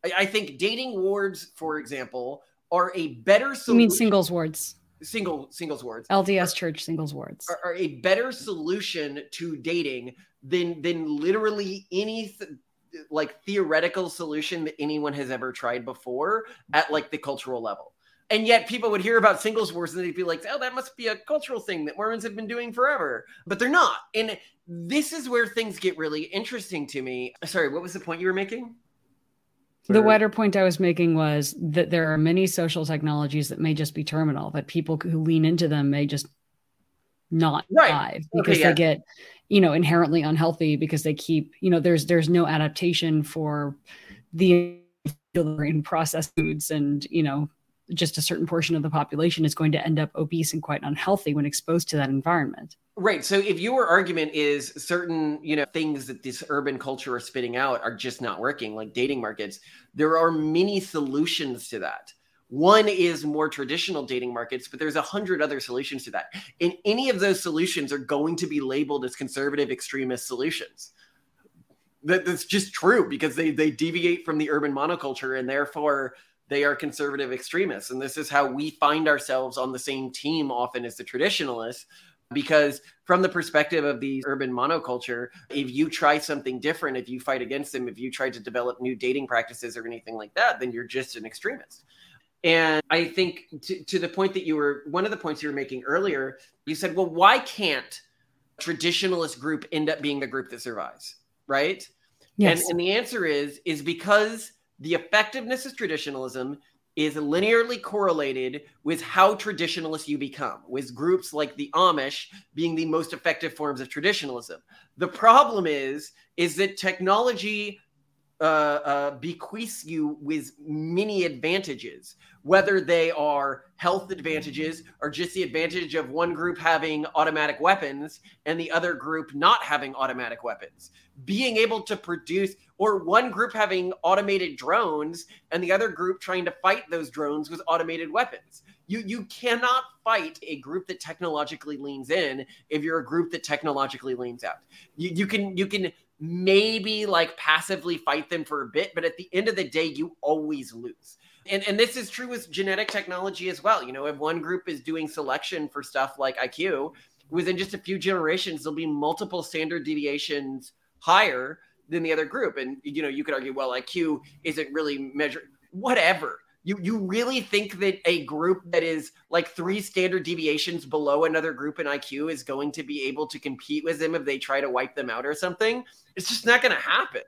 I, 0.04 0.12
I 0.18 0.26
think 0.26 0.58
dating 0.58 1.00
wards, 1.00 1.50
for 1.56 1.78
example, 1.78 2.42
are 2.70 2.92
a 2.94 3.14
better 3.14 3.56
solution. 3.56 3.80
You 3.80 3.88
mean 3.88 3.90
singles 3.90 4.30
wards? 4.30 4.76
Single 5.02 5.48
singles 5.50 5.82
wards 5.82 6.08
lds 6.08 6.52
are, 6.52 6.54
church 6.54 6.84
singles 6.84 7.14
wards 7.14 7.46
are, 7.48 7.58
are, 7.64 7.74
a 7.74 7.96
better 8.00 8.32
solution 8.32 9.22
to 9.32 9.56
dating 9.56 10.14
than 10.42 10.82
than 10.82 11.16
literally 11.16 11.86
any 11.92 12.28
th- 12.28 12.50
like 13.10 13.42
theoretical 13.44 14.10
solution 14.10 14.64
that 14.64 14.74
anyone 14.78 15.12
has 15.12 15.30
ever 15.30 15.52
tried 15.52 15.84
before 15.84 16.44
at 16.72 16.90
like 16.90 17.10
the 17.10 17.18
cultural 17.18 17.62
level. 17.62 17.92
And 18.30 18.46
yet 18.46 18.68
people 18.68 18.90
would 18.90 19.00
hear 19.00 19.16
about 19.16 19.40
singles 19.40 19.72
wards 19.72 19.94
and 19.94 20.04
they'd 20.04 20.14
be 20.14 20.24
like 20.24 20.44
oh 20.50 20.58
that 20.58 20.74
must 20.74 20.96
be 20.96 21.06
a 21.06 21.16
cultural 21.16 21.60
thing 21.60 21.84
that 21.86 21.96
mormons 21.96 22.24
have 22.24 22.36
been 22.36 22.46
doing 22.46 22.72
forever. 22.72 23.24
But 23.46 23.58
they're 23.58 23.68
not. 23.68 23.96
And 24.14 24.38
this 24.66 25.12
is 25.12 25.28
where 25.28 25.46
things 25.46 25.78
get 25.78 25.98
really 25.98 26.22
interesting 26.22 26.86
to 26.88 27.02
me. 27.02 27.34
Sorry 27.44 27.68
what 27.68 27.82
was 27.82 27.92
the 27.92 28.00
point 28.00 28.20
you 28.20 28.26
were 28.26 28.32
making 28.32 28.74
the 29.92 30.02
wider 30.02 30.28
point 30.28 30.56
I 30.56 30.62
was 30.62 30.80
making 30.80 31.14
was 31.14 31.54
that 31.60 31.90
there 31.90 32.12
are 32.12 32.18
many 32.18 32.46
social 32.46 32.84
technologies 32.84 33.48
that 33.48 33.58
may 33.58 33.74
just 33.74 33.94
be 33.94 34.04
terminal, 34.04 34.50
that 34.52 34.66
people 34.66 34.96
who 34.96 35.22
lean 35.22 35.44
into 35.44 35.68
them 35.68 35.90
may 35.90 36.06
just 36.06 36.26
not 37.30 37.64
Right. 37.70 37.88
thrive 37.88 38.22
because 38.34 38.58
yeah. 38.58 38.68
they 38.68 38.74
get 38.74 39.02
you 39.48 39.60
know 39.60 39.72
inherently 39.72 40.22
unhealthy 40.22 40.76
because 40.76 41.02
they 41.02 41.14
keep 41.14 41.52
you 41.60 41.70
know 41.70 41.80
there's 41.80 42.06
there's 42.06 42.28
no 42.28 42.46
adaptation 42.46 43.22
for 43.22 43.76
the 44.32 44.78
in 45.34 45.82
processed 45.82 46.32
foods 46.36 46.70
and 46.70 47.06
you 47.10 47.22
know 47.22 47.48
just 47.94 48.18
a 48.18 48.22
certain 48.22 48.46
portion 48.46 48.76
of 48.76 48.82
the 48.82 48.90
population 48.90 49.44
is 49.44 49.54
going 49.54 49.72
to 49.72 49.84
end 49.84 49.98
up 49.98 50.10
obese 50.14 50.52
and 50.52 50.62
quite 50.62 50.82
unhealthy 50.82 51.34
when 51.34 51.46
exposed 51.46 51.88
to 51.88 51.96
that 51.96 52.08
environment 52.08 52.76
Right. 53.00 53.24
So 53.24 53.38
if 53.38 53.58
your 53.58 53.86
argument 53.86 54.32
is 54.34 54.74
certain, 54.76 55.38
you 55.42 55.56
know, 55.56 55.64
things 55.72 56.06
that 56.06 56.22
this 56.22 56.44
urban 56.50 56.78
culture 56.78 57.16
is 57.16 57.24
spitting 57.24 57.56
out 57.56 57.80
are 57.80 57.94
just 57.94 58.20
not 58.20 58.38
working, 58.40 58.74
like 58.74 58.92
dating 58.92 59.22
markets, 59.22 59.60
there 59.94 60.18
are 60.18 60.30
many 60.30 60.80
solutions 60.80 61.70
to 61.70 61.78
that. 61.78 62.12
One 62.48 62.88
is 62.88 63.24
more 63.24 63.48
traditional 63.48 64.04
dating 64.04 64.34
markets, 64.34 64.68
but 64.68 64.78
there's 64.78 64.96
a 64.96 65.02
hundred 65.02 65.40
other 65.40 65.60
solutions 65.60 66.04
to 66.04 66.10
that. 66.10 66.26
And 66.60 66.74
any 66.84 67.08
of 67.08 67.20
those 67.20 67.42
solutions 67.42 67.90
are 67.90 67.98
going 67.98 68.36
to 68.36 68.46
be 68.46 68.60
labeled 68.60 69.06
as 69.06 69.16
conservative 69.16 69.70
extremist 69.70 70.26
solutions. 70.26 70.92
That, 72.04 72.26
that's 72.26 72.44
just 72.44 72.74
true 72.74 73.08
because 73.08 73.34
they 73.34 73.50
they 73.50 73.70
deviate 73.70 74.26
from 74.26 74.36
the 74.36 74.50
urban 74.50 74.72
monoculture 74.74 75.38
and 75.38 75.48
therefore 75.48 76.14
they 76.50 76.64
are 76.64 76.76
conservative 76.76 77.32
extremists. 77.32 77.90
And 77.90 78.02
this 78.02 78.16
is 78.16 78.28
how 78.28 78.46
we 78.46 78.70
find 78.70 79.08
ourselves 79.08 79.56
on 79.56 79.72
the 79.72 79.78
same 79.78 80.10
team 80.10 80.50
often 80.50 80.84
as 80.84 80.96
the 80.96 81.04
traditionalists 81.04 81.86
because 82.32 82.80
from 83.04 83.22
the 83.22 83.28
perspective 83.28 83.84
of 83.84 83.98
the 83.98 84.22
urban 84.26 84.52
monoculture 84.52 85.28
if 85.48 85.68
you 85.68 85.90
try 85.90 86.16
something 86.16 86.60
different 86.60 86.96
if 86.96 87.08
you 87.08 87.18
fight 87.18 87.42
against 87.42 87.72
them 87.72 87.88
if 87.88 87.98
you 87.98 88.08
try 88.08 88.30
to 88.30 88.38
develop 88.38 88.80
new 88.80 88.94
dating 88.94 89.26
practices 89.26 89.76
or 89.76 89.84
anything 89.84 90.14
like 90.14 90.32
that 90.34 90.60
then 90.60 90.70
you're 90.70 90.84
just 90.84 91.16
an 91.16 91.26
extremist. 91.26 91.82
And 92.44 92.80
i 92.88 93.04
think 93.04 93.46
to, 93.62 93.82
to 93.82 93.98
the 93.98 94.08
point 94.08 94.32
that 94.34 94.46
you 94.46 94.54
were 94.54 94.84
one 94.88 95.04
of 95.04 95.10
the 95.10 95.16
points 95.16 95.42
you 95.42 95.48
were 95.48 95.54
making 95.56 95.82
earlier 95.82 96.38
you 96.66 96.76
said 96.76 96.94
well 96.94 97.06
why 97.06 97.40
can't 97.40 98.00
traditionalist 98.60 99.40
group 99.40 99.64
end 99.72 99.90
up 99.90 100.00
being 100.00 100.20
the 100.20 100.26
group 100.28 100.50
that 100.50 100.62
survives 100.62 101.16
right? 101.50 101.86
Yes. 102.36 102.60
and, 102.60 102.70
and 102.70 102.80
the 102.80 102.92
answer 102.92 103.26
is 103.26 103.60
is 103.66 103.82
because 103.82 104.52
the 104.80 104.94
effectiveness 104.94 105.66
of 105.66 105.76
traditionalism 105.76 106.58
is 106.96 107.14
linearly 107.14 107.80
correlated 107.80 108.62
with 108.82 109.00
how 109.00 109.34
traditionalist 109.34 110.08
you 110.08 110.18
become, 110.18 110.62
with 110.68 110.94
groups 110.94 111.32
like 111.32 111.54
the 111.56 111.70
Amish 111.74 112.26
being 112.54 112.74
the 112.74 112.86
most 112.86 113.12
effective 113.12 113.54
forms 113.54 113.80
of 113.80 113.88
traditionalism. 113.88 114.60
The 114.96 115.08
problem 115.08 115.66
is, 115.66 116.12
is 116.36 116.56
that 116.56 116.76
technology 116.76 117.78
uh, 118.40 118.44
uh, 118.84 119.10
bequeaths 119.18 119.84
you 119.84 120.16
with 120.20 120.52
many 120.58 121.24
advantages, 121.24 122.16
whether 122.42 122.80
they 122.80 123.10
are 123.10 123.64
health 123.76 124.10
advantages 124.10 124.82
or 125.00 125.10
just 125.10 125.34
the 125.34 125.42
advantage 125.42 125.94
of 125.94 126.10
one 126.10 126.34
group 126.34 126.58
having 126.58 127.06
automatic 127.14 127.58
weapons 127.60 128.20
and 128.46 128.58
the 128.58 128.70
other 128.70 128.94
group 128.94 129.34
not 129.34 129.62
having 129.62 129.94
automatic 129.94 130.44
weapons. 130.44 130.90
Being 131.24 131.56
able 131.56 131.82
to 131.82 131.96
produce, 131.96 132.54
or 132.78 133.04
one 133.04 133.30
group 133.30 133.52
having 133.52 133.92
automated 134.02 134.56
drones 134.56 135.26
and 135.50 135.62
the 135.62 135.72
other 135.72 135.88
group 135.88 136.20
trying 136.20 136.44
to 136.46 136.54
fight 136.62 136.84
those 136.90 137.10
drones 137.10 137.50
with 137.50 137.60
automated 137.66 138.10
weapons. 138.10 138.62
You, 138.86 139.02
you 139.06 139.24
cannot 139.26 139.84
fight 140.02 140.38
a 140.42 140.58
group 140.60 140.86
that 140.88 140.98
technologically 140.98 141.76
leans 141.76 142.10
in 142.10 142.46
if 142.70 142.82
you're 142.82 142.98
a 142.98 143.04
group 143.04 143.30
that 143.32 143.44
technologically 143.44 144.14
leans 144.14 144.44
out. 144.44 144.56
You, 144.96 145.10
you 145.10 145.26
can 145.26 145.56
you 145.56 145.66
can 145.66 145.92
maybe 146.20 147.06
like 147.06 147.36
passively 147.36 147.96
fight 147.96 148.28
them 148.28 148.44
for 148.44 148.62
a 148.62 148.68
bit, 148.68 148.92
but 148.94 149.04
at 149.04 149.16
the 149.16 149.28
end 149.32 149.48
of 149.48 149.56
the 149.56 149.68
day, 149.68 149.86
you 149.86 150.16
always 150.20 150.74
lose. 150.74 151.18
And, 151.46 151.66
and 151.66 151.78
this 151.78 151.96
is 151.96 152.10
true 152.10 152.28
with 152.28 152.50
genetic 152.50 152.88
technology 152.88 153.48
as 153.48 153.62
well. 153.62 153.82
You 153.82 153.92
know, 153.92 154.06
if 154.06 154.16
one 154.16 154.40
group 154.40 154.68
is 154.68 154.80
doing 154.80 155.08
selection 155.08 155.68
for 155.68 155.82
stuff 155.82 156.18
like 156.18 156.36
IQ, 156.36 156.92
within 157.30 157.56
just 157.56 157.74
a 157.74 157.78
few 157.78 157.98
generations, 157.98 158.62
there'll 158.62 158.76
be 158.76 158.86
multiple 158.86 159.42
standard 159.42 159.84
deviations 159.84 160.72
higher 160.98 161.60
than 161.88 162.02
the 162.02 162.12
other 162.12 162.24
group. 162.24 162.56
And, 162.56 162.76
you 162.82 163.02
know, 163.02 163.08
you 163.08 163.24
could 163.24 163.34
argue, 163.34 163.52
well, 163.52 163.70
IQ 163.70 164.20
isn't 164.44 164.72
really 164.72 165.10
measured, 165.14 165.48
whatever. 165.70 166.40
You, 166.62 166.78
you 166.82 166.98
really 166.98 167.40
think 167.40 167.78
that 167.80 167.98
a 168.04 168.24
group 168.26 168.60
that 168.66 168.82
is 168.82 169.12
like 169.30 169.48
three 169.48 169.80
standard 169.80 170.24
deviations 170.24 170.84
below 170.84 171.24
another 171.24 171.54
group 171.54 171.78
in 171.80 171.86
IQ 171.86 172.30
is 172.30 172.42
going 172.42 172.70
to 172.72 172.82
be 172.82 173.04
able 173.04 173.26
to 173.28 173.38
compete 173.38 173.82
with 173.82 173.98
them 173.98 174.14
if 174.14 174.26
they 174.26 174.38
try 174.38 174.60
to 174.60 174.68
wipe 174.68 174.94
them 174.94 175.08
out 175.08 175.24
or 175.24 175.32
something? 175.32 175.84
It's 176.16 176.28
just 176.28 176.44
not 176.44 176.60
going 176.60 176.74
to 176.74 176.80
happen. 176.80 177.22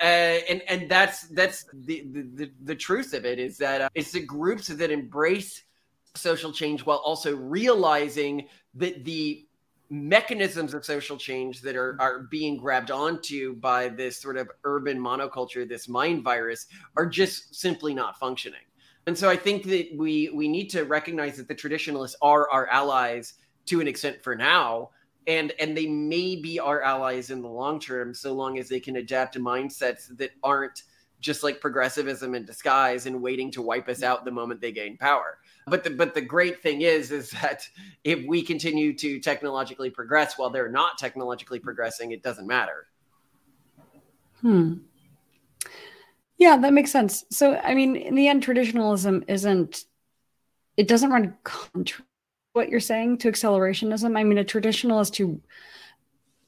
Uh, 0.00 0.38
and 0.48 0.62
and 0.68 0.88
that's 0.88 1.22
that's 1.28 1.64
the, 1.72 2.04
the 2.34 2.52
the 2.62 2.74
truth 2.74 3.14
of 3.14 3.24
it 3.24 3.40
is 3.40 3.58
that 3.58 3.80
uh, 3.80 3.88
it's 3.94 4.12
the 4.12 4.24
groups 4.24 4.68
that 4.68 4.92
embrace 4.92 5.64
social 6.14 6.52
change 6.52 6.86
while 6.86 6.98
also 6.98 7.34
realizing 7.34 8.46
that 8.74 9.04
the 9.04 9.44
mechanisms 9.90 10.72
of 10.72 10.84
social 10.84 11.16
change 11.16 11.62
that 11.62 11.74
are 11.74 11.96
are 12.00 12.20
being 12.30 12.56
grabbed 12.56 12.92
onto 12.92 13.56
by 13.56 13.88
this 13.88 14.20
sort 14.20 14.36
of 14.36 14.48
urban 14.62 14.98
monoculture 14.98 15.68
this 15.68 15.88
mind 15.88 16.22
virus 16.22 16.66
are 16.96 17.06
just 17.06 17.54
simply 17.56 17.92
not 17.92 18.16
functioning. 18.18 18.60
And 19.08 19.18
so 19.18 19.28
i 19.28 19.34
think 19.34 19.64
that 19.64 19.88
we 19.96 20.28
we 20.32 20.46
need 20.46 20.68
to 20.70 20.84
recognize 20.84 21.36
that 21.38 21.48
the 21.48 21.54
traditionalists 21.56 22.16
are 22.22 22.48
our 22.50 22.68
allies 22.68 23.34
to 23.66 23.80
an 23.80 23.88
extent 23.88 24.22
for 24.22 24.36
now 24.36 24.90
and 25.28 25.52
and 25.60 25.76
they 25.76 25.86
may 25.86 26.34
be 26.34 26.58
our 26.58 26.82
allies 26.82 27.30
in 27.30 27.42
the 27.42 27.48
long 27.48 27.78
term 27.78 28.14
so 28.14 28.32
long 28.32 28.58
as 28.58 28.68
they 28.68 28.80
can 28.80 28.96
adapt 28.96 29.34
to 29.34 29.40
mindsets 29.40 30.16
that 30.16 30.30
aren't 30.42 30.82
just 31.20 31.42
like 31.42 31.60
progressivism 31.60 32.34
in 32.34 32.44
disguise 32.44 33.06
and 33.06 33.20
waiting 33.20 33.50
to 33.50 33.60
wipe 33.60 33.88
us 33.88 34.02
out 34.02 34.24
the 34.24 34.30
moment 34.30 34.60
they 34.60 34.70
gain 34.72 34.96
power. 34.96 35.38
But 35.66 35.84
the 35.84 35.90
but 35.90 36.14
the 36.14 36.20
great 36.20 36.62
thing 36.62 36.80
is 36.80 37.10
is 37.12 37.30
that 37.42 37.68
if 38.04 38.26
we 38.26 38.42
continue 38.42 38.94
to 38.94 39.20
technologically 39.20 39.90
progress 39.90 40.38
while 40.38 40.50
they're 40.50 40.70
not 40.70 40.96
technologically 40.98 41.60
progressing 41.60 42.12
it 42.12 42.22
doesn't 42.22 42.46
matter. 42.46 42.86
Hmm. 44.40 44.74
Yeah 46.38 46.56
that 46.56 46.72
makes 46.72 46.90
sense. 46.90 47.24
So 47.30 47.56
i 47.56 47.74
mean 47.74 47.96
in 47.96 48.14
the 48.14 48.28
end 48.28 48.42
traditionalism 48.42 49.24
isn't 49.28 49.84
it 50.78 50.88
doesn't 50.88 51.10
run 51.10 51.36
contra 51.42 52.04
what 52.52 52.68
you're 52.68 52.80
saying 52.80 53.18
to 53.18 53.30
accelerationism. 53.30 54.18
I 54.18 54.24
mean, 54.24 54.38
a 54.38 54.44
traditionalist 54.44 55.16
who 55.16 55.40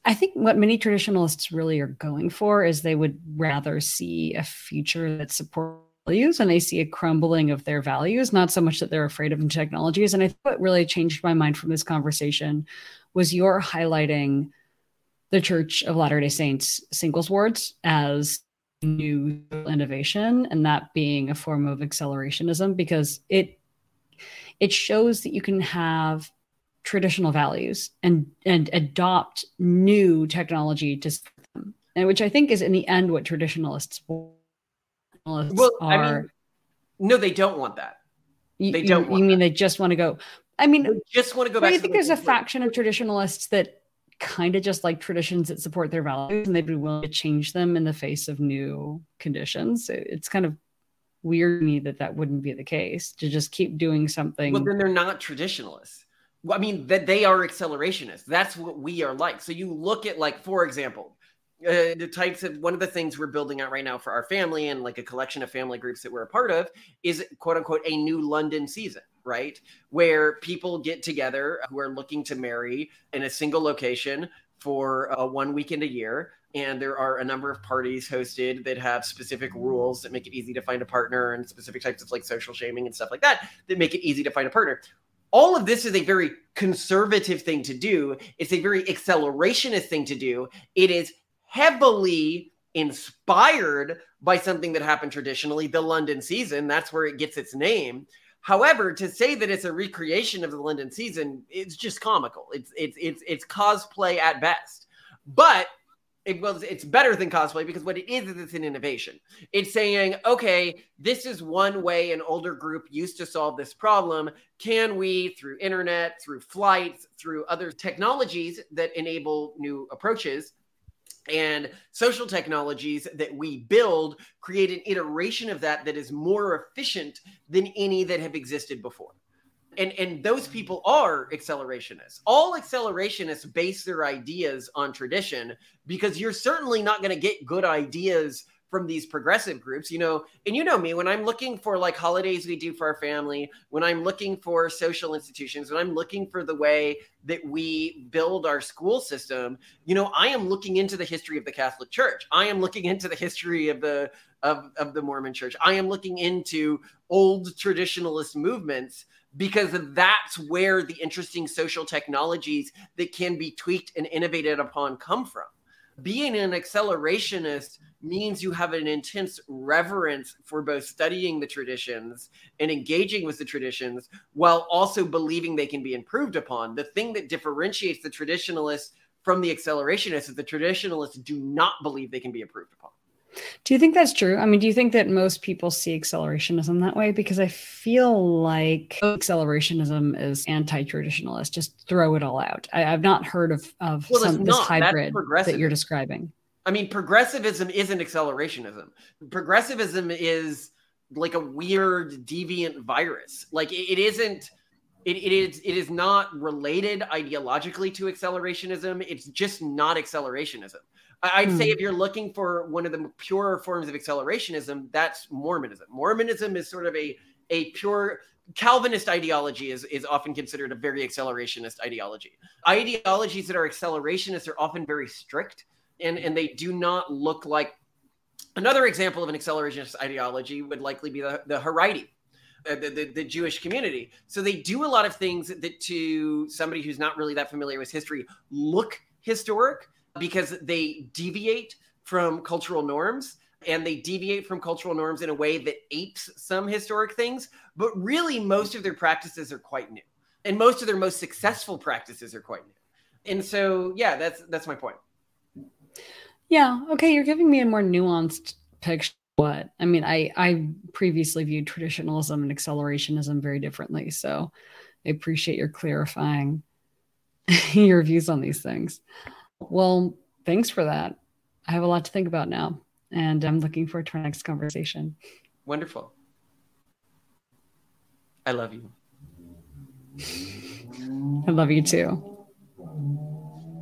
I 0.03 0.13
think 0.13 0.33
what 0.35 0.57
many 0.57 0.77
traditionalists 0.77 1.51
really 1.51 1.79
are 1.79 1.87
going 1.87 2.31
for 2.31 2.65
is 2.65 2.81
they 2.81 2.95
would 2.95 3.19
rather 3.37 3.79
see 3.79 4.33
a 4.33 4.43
future 4.43 5.17
that 5.17 5.31
supports 5.31 5.85
values 6.05 6.39
and 6.39 6.49
they 6.49 6.59
see 6.59 6.79
a 6.79 6.85
crumbling 6.85 7.51
of 7.51 7.63
their 7.63 7.81
values, 7.81 8.33
not 8.33 8.51
so 8.51 8.61
much 8.61 8.79
that 8.79 8.89
they're 8.89 9.05
afraid 9.05 9.31
of 9.31 9.39
new 9.39 9.49
technologies. 9.49 10.13
And 10.13 10.23
I 10.23 10.27
think 10.27 10.39
what 10.43 10.59
really 10.59 10.85
changed 10.85 11.23
my 11.23 11.33
mind 11.33 11.57
from 11.57 11.69
this 11.69 11.83
conversation 11.83 12.65
was 13.13 13.33
your 13.33 13.61
highlighting 13.61 14.49
the 15.31 15.41
Church 15.41 15.83
of 15.83 15.95
Latter 15.95 16.19
day 16.19 16.29
Saints 16.29 16.83
singles 16.91 17.29
wards 17.29 17.75
as 17.83 18.39
new 18.81 19.43
innovation 19.67 20.47
and 20.49 20.65
that 20.65 20.93
being 20.93 21.29
a 21.29 21.35
form 21.35 21.67
of 21.67 21.79
accelerationism 21.79 22.75
because 22.75 23.19
it 23.29 23.59
it 24.61 24.71
shows 24.71 25.23
that 25.23 25.33
you 25.33 25.41
can 25.41 25.59
have 25.59 26.31
traditional 26.83 27.31
values 27.33 27.89
and 28.01 28.27
and 28.45 28.69
adopt 28.71 29.43
new 29.59 30.25
technology 30.27 30.95
to 30.95 31.09
them 31.53 31.73
and 31.95 32.07
which 32.07 32.21
i 32.21 32.29
think 32.29 32.49
is 32.49 32.61
in 32.61 32.71
the 32.71 32.87
end 32.87 33.11
what 33.11 33.25
traditionalists, 33.25 34.01
traditionalists 35.25 35.59
well 35.59 35.71
are 35.81 35.93
i 36.03 36.11
mean 36.13 36.29
no 36.99 37.17
they 37.17 37.31
don't 37.31 37.57
want 37.57 37.75
that. 37.75 37.97
You, 38.57 38.71
they 38.71 38.83
don't 38.83 39.11
you, 39.11 39.17
you 39.17 39.23
mean 39.25 39.39
they 39.39 39.49
just 39.49 39.79
want 39.79 39.91
to 39.91 39.95
go 39.95 40.17
i 40.57 40.65
mean 40.67 40.83
they 40.83 40.99
just 41.11 41.35
want 41.35 41.47
to 41.47 41.53
go 41.53 41.59
back 41.59 41.69
i 41.73 41.77
think 41.77 41.93
the 41.93 41.97
there's 41.97 42.09
a 42.09 42.15
way- 42.15 42.21
faction 42.21 42.63
of 42.63 42.71
traditionalists 42.71 43.47
that 43.47 43.81
kind 44.19 44.55
of 44.55 44.61
just 44.61 44.83
like 44.83 44.99
traditions 44.99 45.47
that 45.49 45.59
support 45.59 45.89
their 45.89 46.03
values 46.03 46.45
and 46.47 46.55
they'd 46.55 46.67
be 46.67 46.75
willing 46.75 47.01
to 47.01 47.07
change 47.07 47.53
them 47.53 47.75
in 47.75 47.83
the 47.83 47.91
face 47.93 48.27
of 48.27 48.39
new 48.39 49.01
conditions. 49.17 49.89
It- 49.89 50.05
it's 50.11 50.29
kind 50.29 50.45
of 50.45 50.55
weird 51.23 51.61
me 51.61 51.79
that 51.79 51.99
that 51.99 52.15
wouldn't 52.15 52.41
be 52.41 52.53
the 52.53 52.63
case 52.63 53.11
to 53.13 53.29
just 53.29 53.51
keep 53.51 53.77
doing 53.77 54.07
something 54.07 54.53
Well, 54.53 54.63
then 54.63 54.77
they're 54.77 54.87
not 54.87 55.21
traditionalists. 55.21 56.05
I 56.49 56.57
mean, 56.57 56.87
that 56.87 57.05
they 57.05 57.23
are 57.23 57.39
accelerationists. 57.39 58.25
That's 58.25 58.57
what 58.57 58.79
we 58.79 59.03
are 59.03 59.13
like. 59.13 59.41
So 59.41 59.51
you 59.51 59.71
look 59.71 60.07
at, 60.07 60.17
like, 60.17 60.43
for 60.43 60.65
example, 60.65 61.15
uh, 61.67 61.93
the 61.95 62.09
types 62.11 62.41
of 62.41 62.57
one 62.57 62.73
of 62.73 62.79
the 62.79 62.87
things 62.87 63.19
we're 63.19 63.27
building 63.27 63.61
out 63.61 63.71
right 63.71 63.83
now 63.83 63.97
for 63.97 64.11
our 64.11 64.23
family 64.23 64.69
and 64.69 64.81
like 64.81 64.97
a 64.97 65.03
collection 65.03 65.43
of 65.43 65.51
family 65.51 65.77
groups 65.77 66.01
that 66.01 66.11
we're 66.11 66.23
a 66.23 66.27
part 66.27 66.49
of 66.49 66.69
is 67.03 67.23
quote 67.37 67.57
unquote 67.57 67.81
a 67.85 67.95
new 67.95 68.19
London 68.19 68.67
season, 68.67 69.03
right? 69.23 69.61
Where 69.91 70.37
people 70.37 70.79
get 70.79 71.03
together 71.03 71.59
who 71.69 71.79
are 71.79 71.89
looking 71.89 72.23
to 72.23 72.35
marry 72.35 72.89
in 73.13 73.23
a 73.23 73.29
single 73.29 73.61
location 73.61 74.27
for 74.61 75.07
a 75.07 75.25
one 75.25 75.53
weekend 75.53 75.83
a 75.83 75.91
year. 75.91 76.31
And 76.53 76.81
there 76.81 76.97
are 76.97 77.17
a 77.17 77.23
number 77.23 77.49
of 77.49 77.63
parties 77.63 78.07
hosted 78.07 78.63
that 78.65 78.77
have 78.77 79.05
specific 79.05 79.53
rules 79.55 80.01
that 80.01 80.11
make 80.11 80.27
it 80.27 80.33
easy 80.33 80.53
to 80.53 80.61
find 80.61 80.81
a 80.81 80.85
partner 80.85 81.33
and 81.33 81.47
specific 81.47 81.81
types 81.81 82.03
of 82.03 82.11
like 82.11 82.23
social 82.23 82.53
shaming 82.53 82.85
and 82.85 82.93
stuff 82.93 83.09
like 83.09 83.21
that 83.21 83.49
that 83.67 83.77
make 83.77 83.95
it 83.95 84.05
easy 84.05 84.21
to 84.23 84.31
find 84.31 84.47
a 84.47 84.51
partner. 84.51 84.81
All 85.31 85.55
of 85.55 85.65
this 85.65 85.85
is 85.85 85.95
a 85.95 86.03
very 86.03 86.31
conservative 86.55 87.41
thing 87.41 87.63
to 87.63 87.73
do. 87.73 88.17
It's 88.37 88.53
a 88.53 88.61
very 88.61 88.83
accelerationist 88.83 89.85
thing 89.85 90.05
to 90.05 90.15
do. 90.15 90.49
It 90.75 90.91
is 90.91 91.13
heavily 91.47 92.51
inspired 92.73 93.99
by 94.21 94.37
something 94.37 94.73
that 94.73 94.81
happened 94.81 95.11
traditionally, 95.11 95.67
the 95.67 95.81
London 95.81 96.21
season. 96.21 96.67
That's 96.67 96.93
where 96.93 97.05
it 97.05 97.17
gets 97.17 97.37
its 97.37 97.55
name. 97.55 98.07
However, 98.41 98.91
to 98.93 99.09
say 99.09 99.35
that 99.35 99.49
it's 99.49 99.65
a 99.65 99.71
recreation 99.73 100.43
of 100.43 100.51
the 100.51 100.57
London 100.57 100.91
season, 100.91 101.43
it's 101.49 101.75
just 101.75 102.01
comical. 102.01 102.47
It's 102.51 102.71
it's 102.75 102.97
it's 102.99 103.23
it's 103.27 103.45
cosplay 103.45 104.17
at 104.17 104.41
best. 104.41 104.87
But 105.27 105.67
it 106.25 106.39
was 106.41 106.61
it's 106.63 106.83
better 106.83 107.15
than 107.15 107.29
cosplay 107.29 107.65
because 107.65 107.83
what 107.83 107.97
it 107.97 108.11
is 108.11 108.29
is 108.29 108.37
it's 108.37 108.53
an 108.53 108.63
innovation. 108.63 109.19
It's 109.53 109.73
saying, 109.73 110.15
okay, 110.25 110.83
this 110.99 111.25
is 111.25 111.41
one 111.41 111.81
way 111.81 112.11
an 112.11 112.21
older 112.21 112.53
group 112.53 112.85
used 112.89 113.17
to 113.17 113.25
solve 113.25 113.57
this 113.57 113.73
problem. 113.73 114.29
Can 114.59 114.95
we, 114.97 115.29
through 115.29 115.57
internet, 115.59 116.21
through 116.23 116.41
flights, 116.41 117.07
through 117.17 117.45
other 117.45 117.71
technologies 117.71 118.59
that 118.71 118.95
enable 118.95 119.55
new 119.57 119.87
approaches, 119.91 120.53
and 121.31 121.69
social 121.91 122.25
technologies 122.25 123.07
that 123.15 123.33
we 123.35 123.59
build 123.63 124.17
create 124.39 124.71
an 124.71 124.81
iteration 124.85 125.49
of 125.49 125.61
that 125.61 125.85
that 125.85 125.97
is 125.97 126.11
more 126.11 126.65
efficient 126.67 127.19
than 127.49 127.67
any 127.75 128.03
that 128.03 128.19
have 128.19 128.35
existed 128.35 128.81
before. 128.81 129.13
And 129.77 129.93
and 129.93 130.21
those 130.23 130.47
people 130.47 130.81
are 130.83 131.29
accelerationists. 131.31 132.19
All 132.25 132.59
accelerationists 132.59 133.51
base 133.53 133.85
their 133.85 134.05
ideas 134.05 134.69
on 134.75 134.91
tradition 134.91 135.55
because 135.87 136.19
you're 136.19 136.33
certainly 136.33 136.81
not 136.81 137.01
going 137.01 137.13
to 137.13 137.19
get 137.19 137.45
good 137.45 137.63
ideas 137.63 138.45
from 138.71 138.87
these 138.87 139.05
progressive 139.05 139.61
groups 139.61 139.91
you 139.91 139.99
know 139.99 140.23
and 140.47 140.55
you 140.55 140.63
know 140.63 140.77
me 140.77 140.93
when 140.93 141.07
i'm 141.07 141.23
looking 141.23 141.57
for 141.57 141.77
like 141.77 141.95
holidays 141.95 142.47
we 142.47 142.55
do 142.55 142.73
for 142.73 142.87
our 142.87 142.95
family 142.95 143.51
when 143.69 143.83
i'm 143.83 144.03
looking 144.03 144.37
for 144.37 144.69
social 144.69 145.13
institutions 145.13 145.69
when 145.69 145.79
i'm 145.79 145.93
looking 145.93 146.25
for 146.25 146.43
the 146.43 146.55
way 146.55 146.97
that 147.25 147.45
we 147.45 148.07
build 148.09 148.45
our 148.45 148.61
school 148.61 148.99
system 148.99 149.57
you 149.85 149.93
know 149.93 150.09
i 150.15 150.27
am 150.27 150.47
looking 150.47 150.77
into 150.77 150.97
the 150.97 151.05
history 151.05 151.37
of 151.37 151.45
the 151.45 151.51
catholic 151.51 151.91
church 151.91 152.25
i 152.31 152.45
am 152.45 152.61
looking 152.61 152.85
into 152.85 153.07
the 153.07 153.15
history 153.15 153.69
of 153.69 153.81
the 153.81 154.09
of, 154.41 154.71
of 154.77 154.93
the 154.93 155.01
mormon 155.01 155.33
church 155.33 155.55
i 155.61 155.73
am 155.73 155.87
looking 155.87 156.17
into 156.17 156.79
old 157.09 157.49
traditionalist 157.49 158.35
movements 158.35 159.05
because 159.37 159.69
that's 159.93 160.37
where 160.49 160.83
the 160.83 160.95
interesting 161.01 161.47
social 161.47 161.85
technologies 161.85 162.71
that 162.97 163.13
can 163.13 163.37
be 163.37 163.51
tweaked 163.51 163.91
and 163.95 164.07
innovated 164.07 164.59
upon 164.59 164.97
come 164.97 165.25
from. 165.25 165.45
Being 166.01 166.37
an 166.37 166.51
accelerationist 166.51 167.79
means 168.01 168.41
you 168.41 168.51
have 168.51 168.73
an 168.73 168.87
intense 168.87 169.39
reverence 169.47 170.35
for 170.43 170.61
both 170.61 170.85
studying 170.85 171.39
the 171.39 171.47
traditions 171.47 172.29
and 172.59 172.71
engaging 172.71 173.25
with 173.25 173.37
the 173.37 173.45
traditions 173.45 174.09
while 174.33 174.67
also 174.71 175.05
believing 175.05 175.55
they 175.55 175.67
can 175.67 175.83
be 175.83 175.93
improved 175.93 176.35
upon. 176.35 176.75
The 176.75 176.85
thing 176.85 177.13
that 177.13 177.29
differentiates 177.29 178.01
the 178.01 178.09
traditionalists 178.09 178.93
from 179.21 179.41
the 179.41 179.55
accelerationists 179.55 180.29
is 180.29 180.35
the 180.35 180.43
traditionalists 180.43 181.17
do 181.17 181.39
not 181.39 181.73
believe 181.83 182.09
they 182.09 182.19
can 182.19 182.31
be 182.31 182.41
improved 182.41 182.73
upon. 182.73 182.91
Do 183.63 183.73
you 183.73 183.79
think 183.79 183.93
that's 183.93 184.13
true? 184.13 184.37
I 184.37 184.45
mean, 184.45 184.59
do 184.59 184.67
you 184.67 184.73
think 184.73 184.93
that 184.93 185.07
most 185.07 185.41
people 185.41 185.71
see 185.71 185.99
accelerationism 185.99 186.81
that 186.81 186.95
way? 186.95 187.11
Because 187.11 187.39
I 187.39 187.47
feel 187.47 188.41
like 188.41 188.99
accelerationism 189.01 190.19
is 190.19 190.45
anti-traditionalist. 190.47 191.51
Just 191.51 191.87
throw 191.87 192.15
it 192.15 192.23
all 192.23 192.39
out. 192.39 192.67
I, 192.73 192.81
have 192.81 193.01
not 193.01 193.25
heard 193.25 193.51
of 193.51 193.73
of 193.79 194.09
well, 194.09 194.21
some, 194.23 194.43
this 194.43 194.57
hybrid 194.57 195.13
that 195.45 195.57
you're 195.57 195.69
describing. 195.69 196.31
I 196.65 196.71
mean, 196.71 196.89
progressivism 196.89 197.69
isn't 197.69 197.99
accelerationism. 197.99 198.89
Progressivism 199.29 200.11
is 200.11 200.71
like 201.13 201.33
a 201.33 201.39
weird 201.39 202.25
deviant 202.25 202.83
virus. 202.83 203.47
Like 203.51 203.71
it, 203.71 203.91
it 203.91 203.99
isn't. 203.99 204.51
It, 205.03 205.17
it 205.17 205.31
is 205.31 205.59
it 205.65 205.75
is 205.75 205.89
not 205.89 206.31
related 206.39 207.01
ideologically 207.11 207.91
to 207.95 208.05
accelerationism. 208.05 209.03
It's 209.07 209.25
just 209.25 209.61
not 209.61 209.97
accelerationism. 209.97 210.75
I'd 211.23 211.49
hmm. 211.49 211.57
say 211.57 211.69
if 211.69 211.79
you're 211.79 211.91
looking 211.91 212.33
for 212.33 212.67
one 212.67 212.85
of 212.85 212.91
the 212.91 213.11
pure 213.17 213.59
forms 213.59 213.87
of 213.87 213.95
accelerationism, 213.95 214.91
that's 214.91 215.27
Mormonism. 215.29 215.87
Mormonism 215.89 216.55
is 216.55 216.69
sort 216.69 216.85
of 216.85 216.95
a 216.95 217.17
a 217.49 217.71
pure 217.71 218.21
Calvinist 218.55 219.07
ideology 219.07 219.71
is, 219.71 219.85
is 219.85 220.03
often 220.03 220.33
considered 220.33 220.71
a 220.71 220.75
very 220.75 221.07
accelerationist 221.07 221.79
ideology. 221.81 222.33
Ideologies 222.67 223.47
that 223.47 223.55
are 223.55 223.67
accelerationist 223.67 224.47
are 224.47 224.59
often 224.59 224.85
very 224.85 225.07
strict 225.07 225.65
and, 226.01 226.17
and 226.17 226.35
they 226.35 226.47
do 226.47 226.73
not 226.73 227.13
look 227.13 227.45
like 227.45 227.75
another 228.55 228.87
example 228.87 229.23
of 229.23 229.29
an 229.29 229.35
accelerationist 229.35 229.95
ideology 230.01 230.61
would 230.61 230.81
likely 230.81 231.09
be 231.09 231.21
the, 231.21 231.41
the 231.45 231.59
Haredi, 231.59 232.09
uh, 232.69 232.75
the, 232.75 232.89
the, 232.89 233.05
the, 233.05 233.23
Jewish 233.23 233.61
community. 233.61 234.11
So 234.27 234.41
they 234.41 234.55
do 234.55 234.85
a 234.85 234.87
lot 234.87 235.05
of 235.05 235.15
things 235.15 235.47
that 235.47 235.79
to 235.81 236.49
somebody 236.49 236.81
who's 236.81 236.99
not 236.99 237.15
really 237.17 237.35
that 237.35 237.49
familiar 237.49 237.79
with 237.79 237.91
history 237.91 238.25
look 238.49 238.99
historic, 239.21 239.87
because 240.19 240.57
they 240.61 241.07
deviate 241.13 241.75
from 242.03 242.41
cultural 242.41 242.83
norms 242.83 243.37
and 243.67 243.85
they 243.85 243.95
deviate 243.95 244.47
from 244.47 244.59
cultural 244.59 244.93
norms 244.93 245.21
in 245.21 245.29
a 245.29 245.33
way 245.33 245.57
that 245.57 245.75
apes 245.91 246.29
some 246.35 246.67
historic 246.67 247.13
things 247.13 247.49
but 247.75 247.91
really 247.95 248.39
most 248.39 248.75
of 248.75 248.83
their 248.83 248.93
practices 248.93 249.51
are 249.51 249.59
quite 249.59 249.91
new 249.91 250.01
and 250.45 250.57
most 250.57 250.81
of 250.81 250.87
their 250.87 250.97
most 250.97 251.19
successful 251.19 251.77
practices 251.77 252.33
are 252.33 252.41
quite 252.41 252.65
new. 252.65 253.33
And 253.33 253.43
so 253.45 253.93
yeah 253.95 254.15
that's 254.15 254.43
that's 254.49 254.67
my 254.67 254.75
point. 254.75 254.97
Yeah 256.49 256.81
okay 256.91 257.13
you're 257.13 257.23
giving 257.23 257.49
me 257.49 257.61
a 257.61 257.65
more 257.65 257.83
nuanced 257.83 258.55
picture 258.81 259.13
what 259.37 259.69
i 259.79 259.85
mean 259.85 260.03
i 260.03 260.29
i 260.35 260.67
previously 260.93 261.43
viewed 261.43 261.65
traditionalism 261.65 262.43
and 262.43 262.51
accelerationism 262.51 263.41
very 263.41 263.59
differently 263.59 264.09
so 264.09 264.51
i 265.05 265.09
appreciate 265.09 265.57
your 265.57 265.69
clarifying 265.69 266.61
your 267.71 268.03
views 268.03 268.27
on 268.27 268.41
these 268.41 268.61
things 268.61 268.99
well, 269.69 270.17
thanks 270.45 270.69
for 270.69 270.85
that. 270.85 271.17
I 271.67 271.71
have 271.71 271.83
a 271.83 271.87
lot 271.87 272.05
to 272.05 272.11
think 272.11 272.27
about 272.27 272.49
now, 272.49 272.81
and 273.11 273.43
I'm 273.43 273.59
looking 273.59 273.87
forward 273.87 274.07
to 274.07 274.17
our 274.17 274.23
next 274.23 274.43
conversation. 274.43 275.15
Wonderful. 275.65 276.13
I 278.45 278.51
love 278.51 278.73
you. 278.73 278.91
I 281.47 281.51
love 281.51 281.71
you 281.71 281.81
too. 281.81 282.30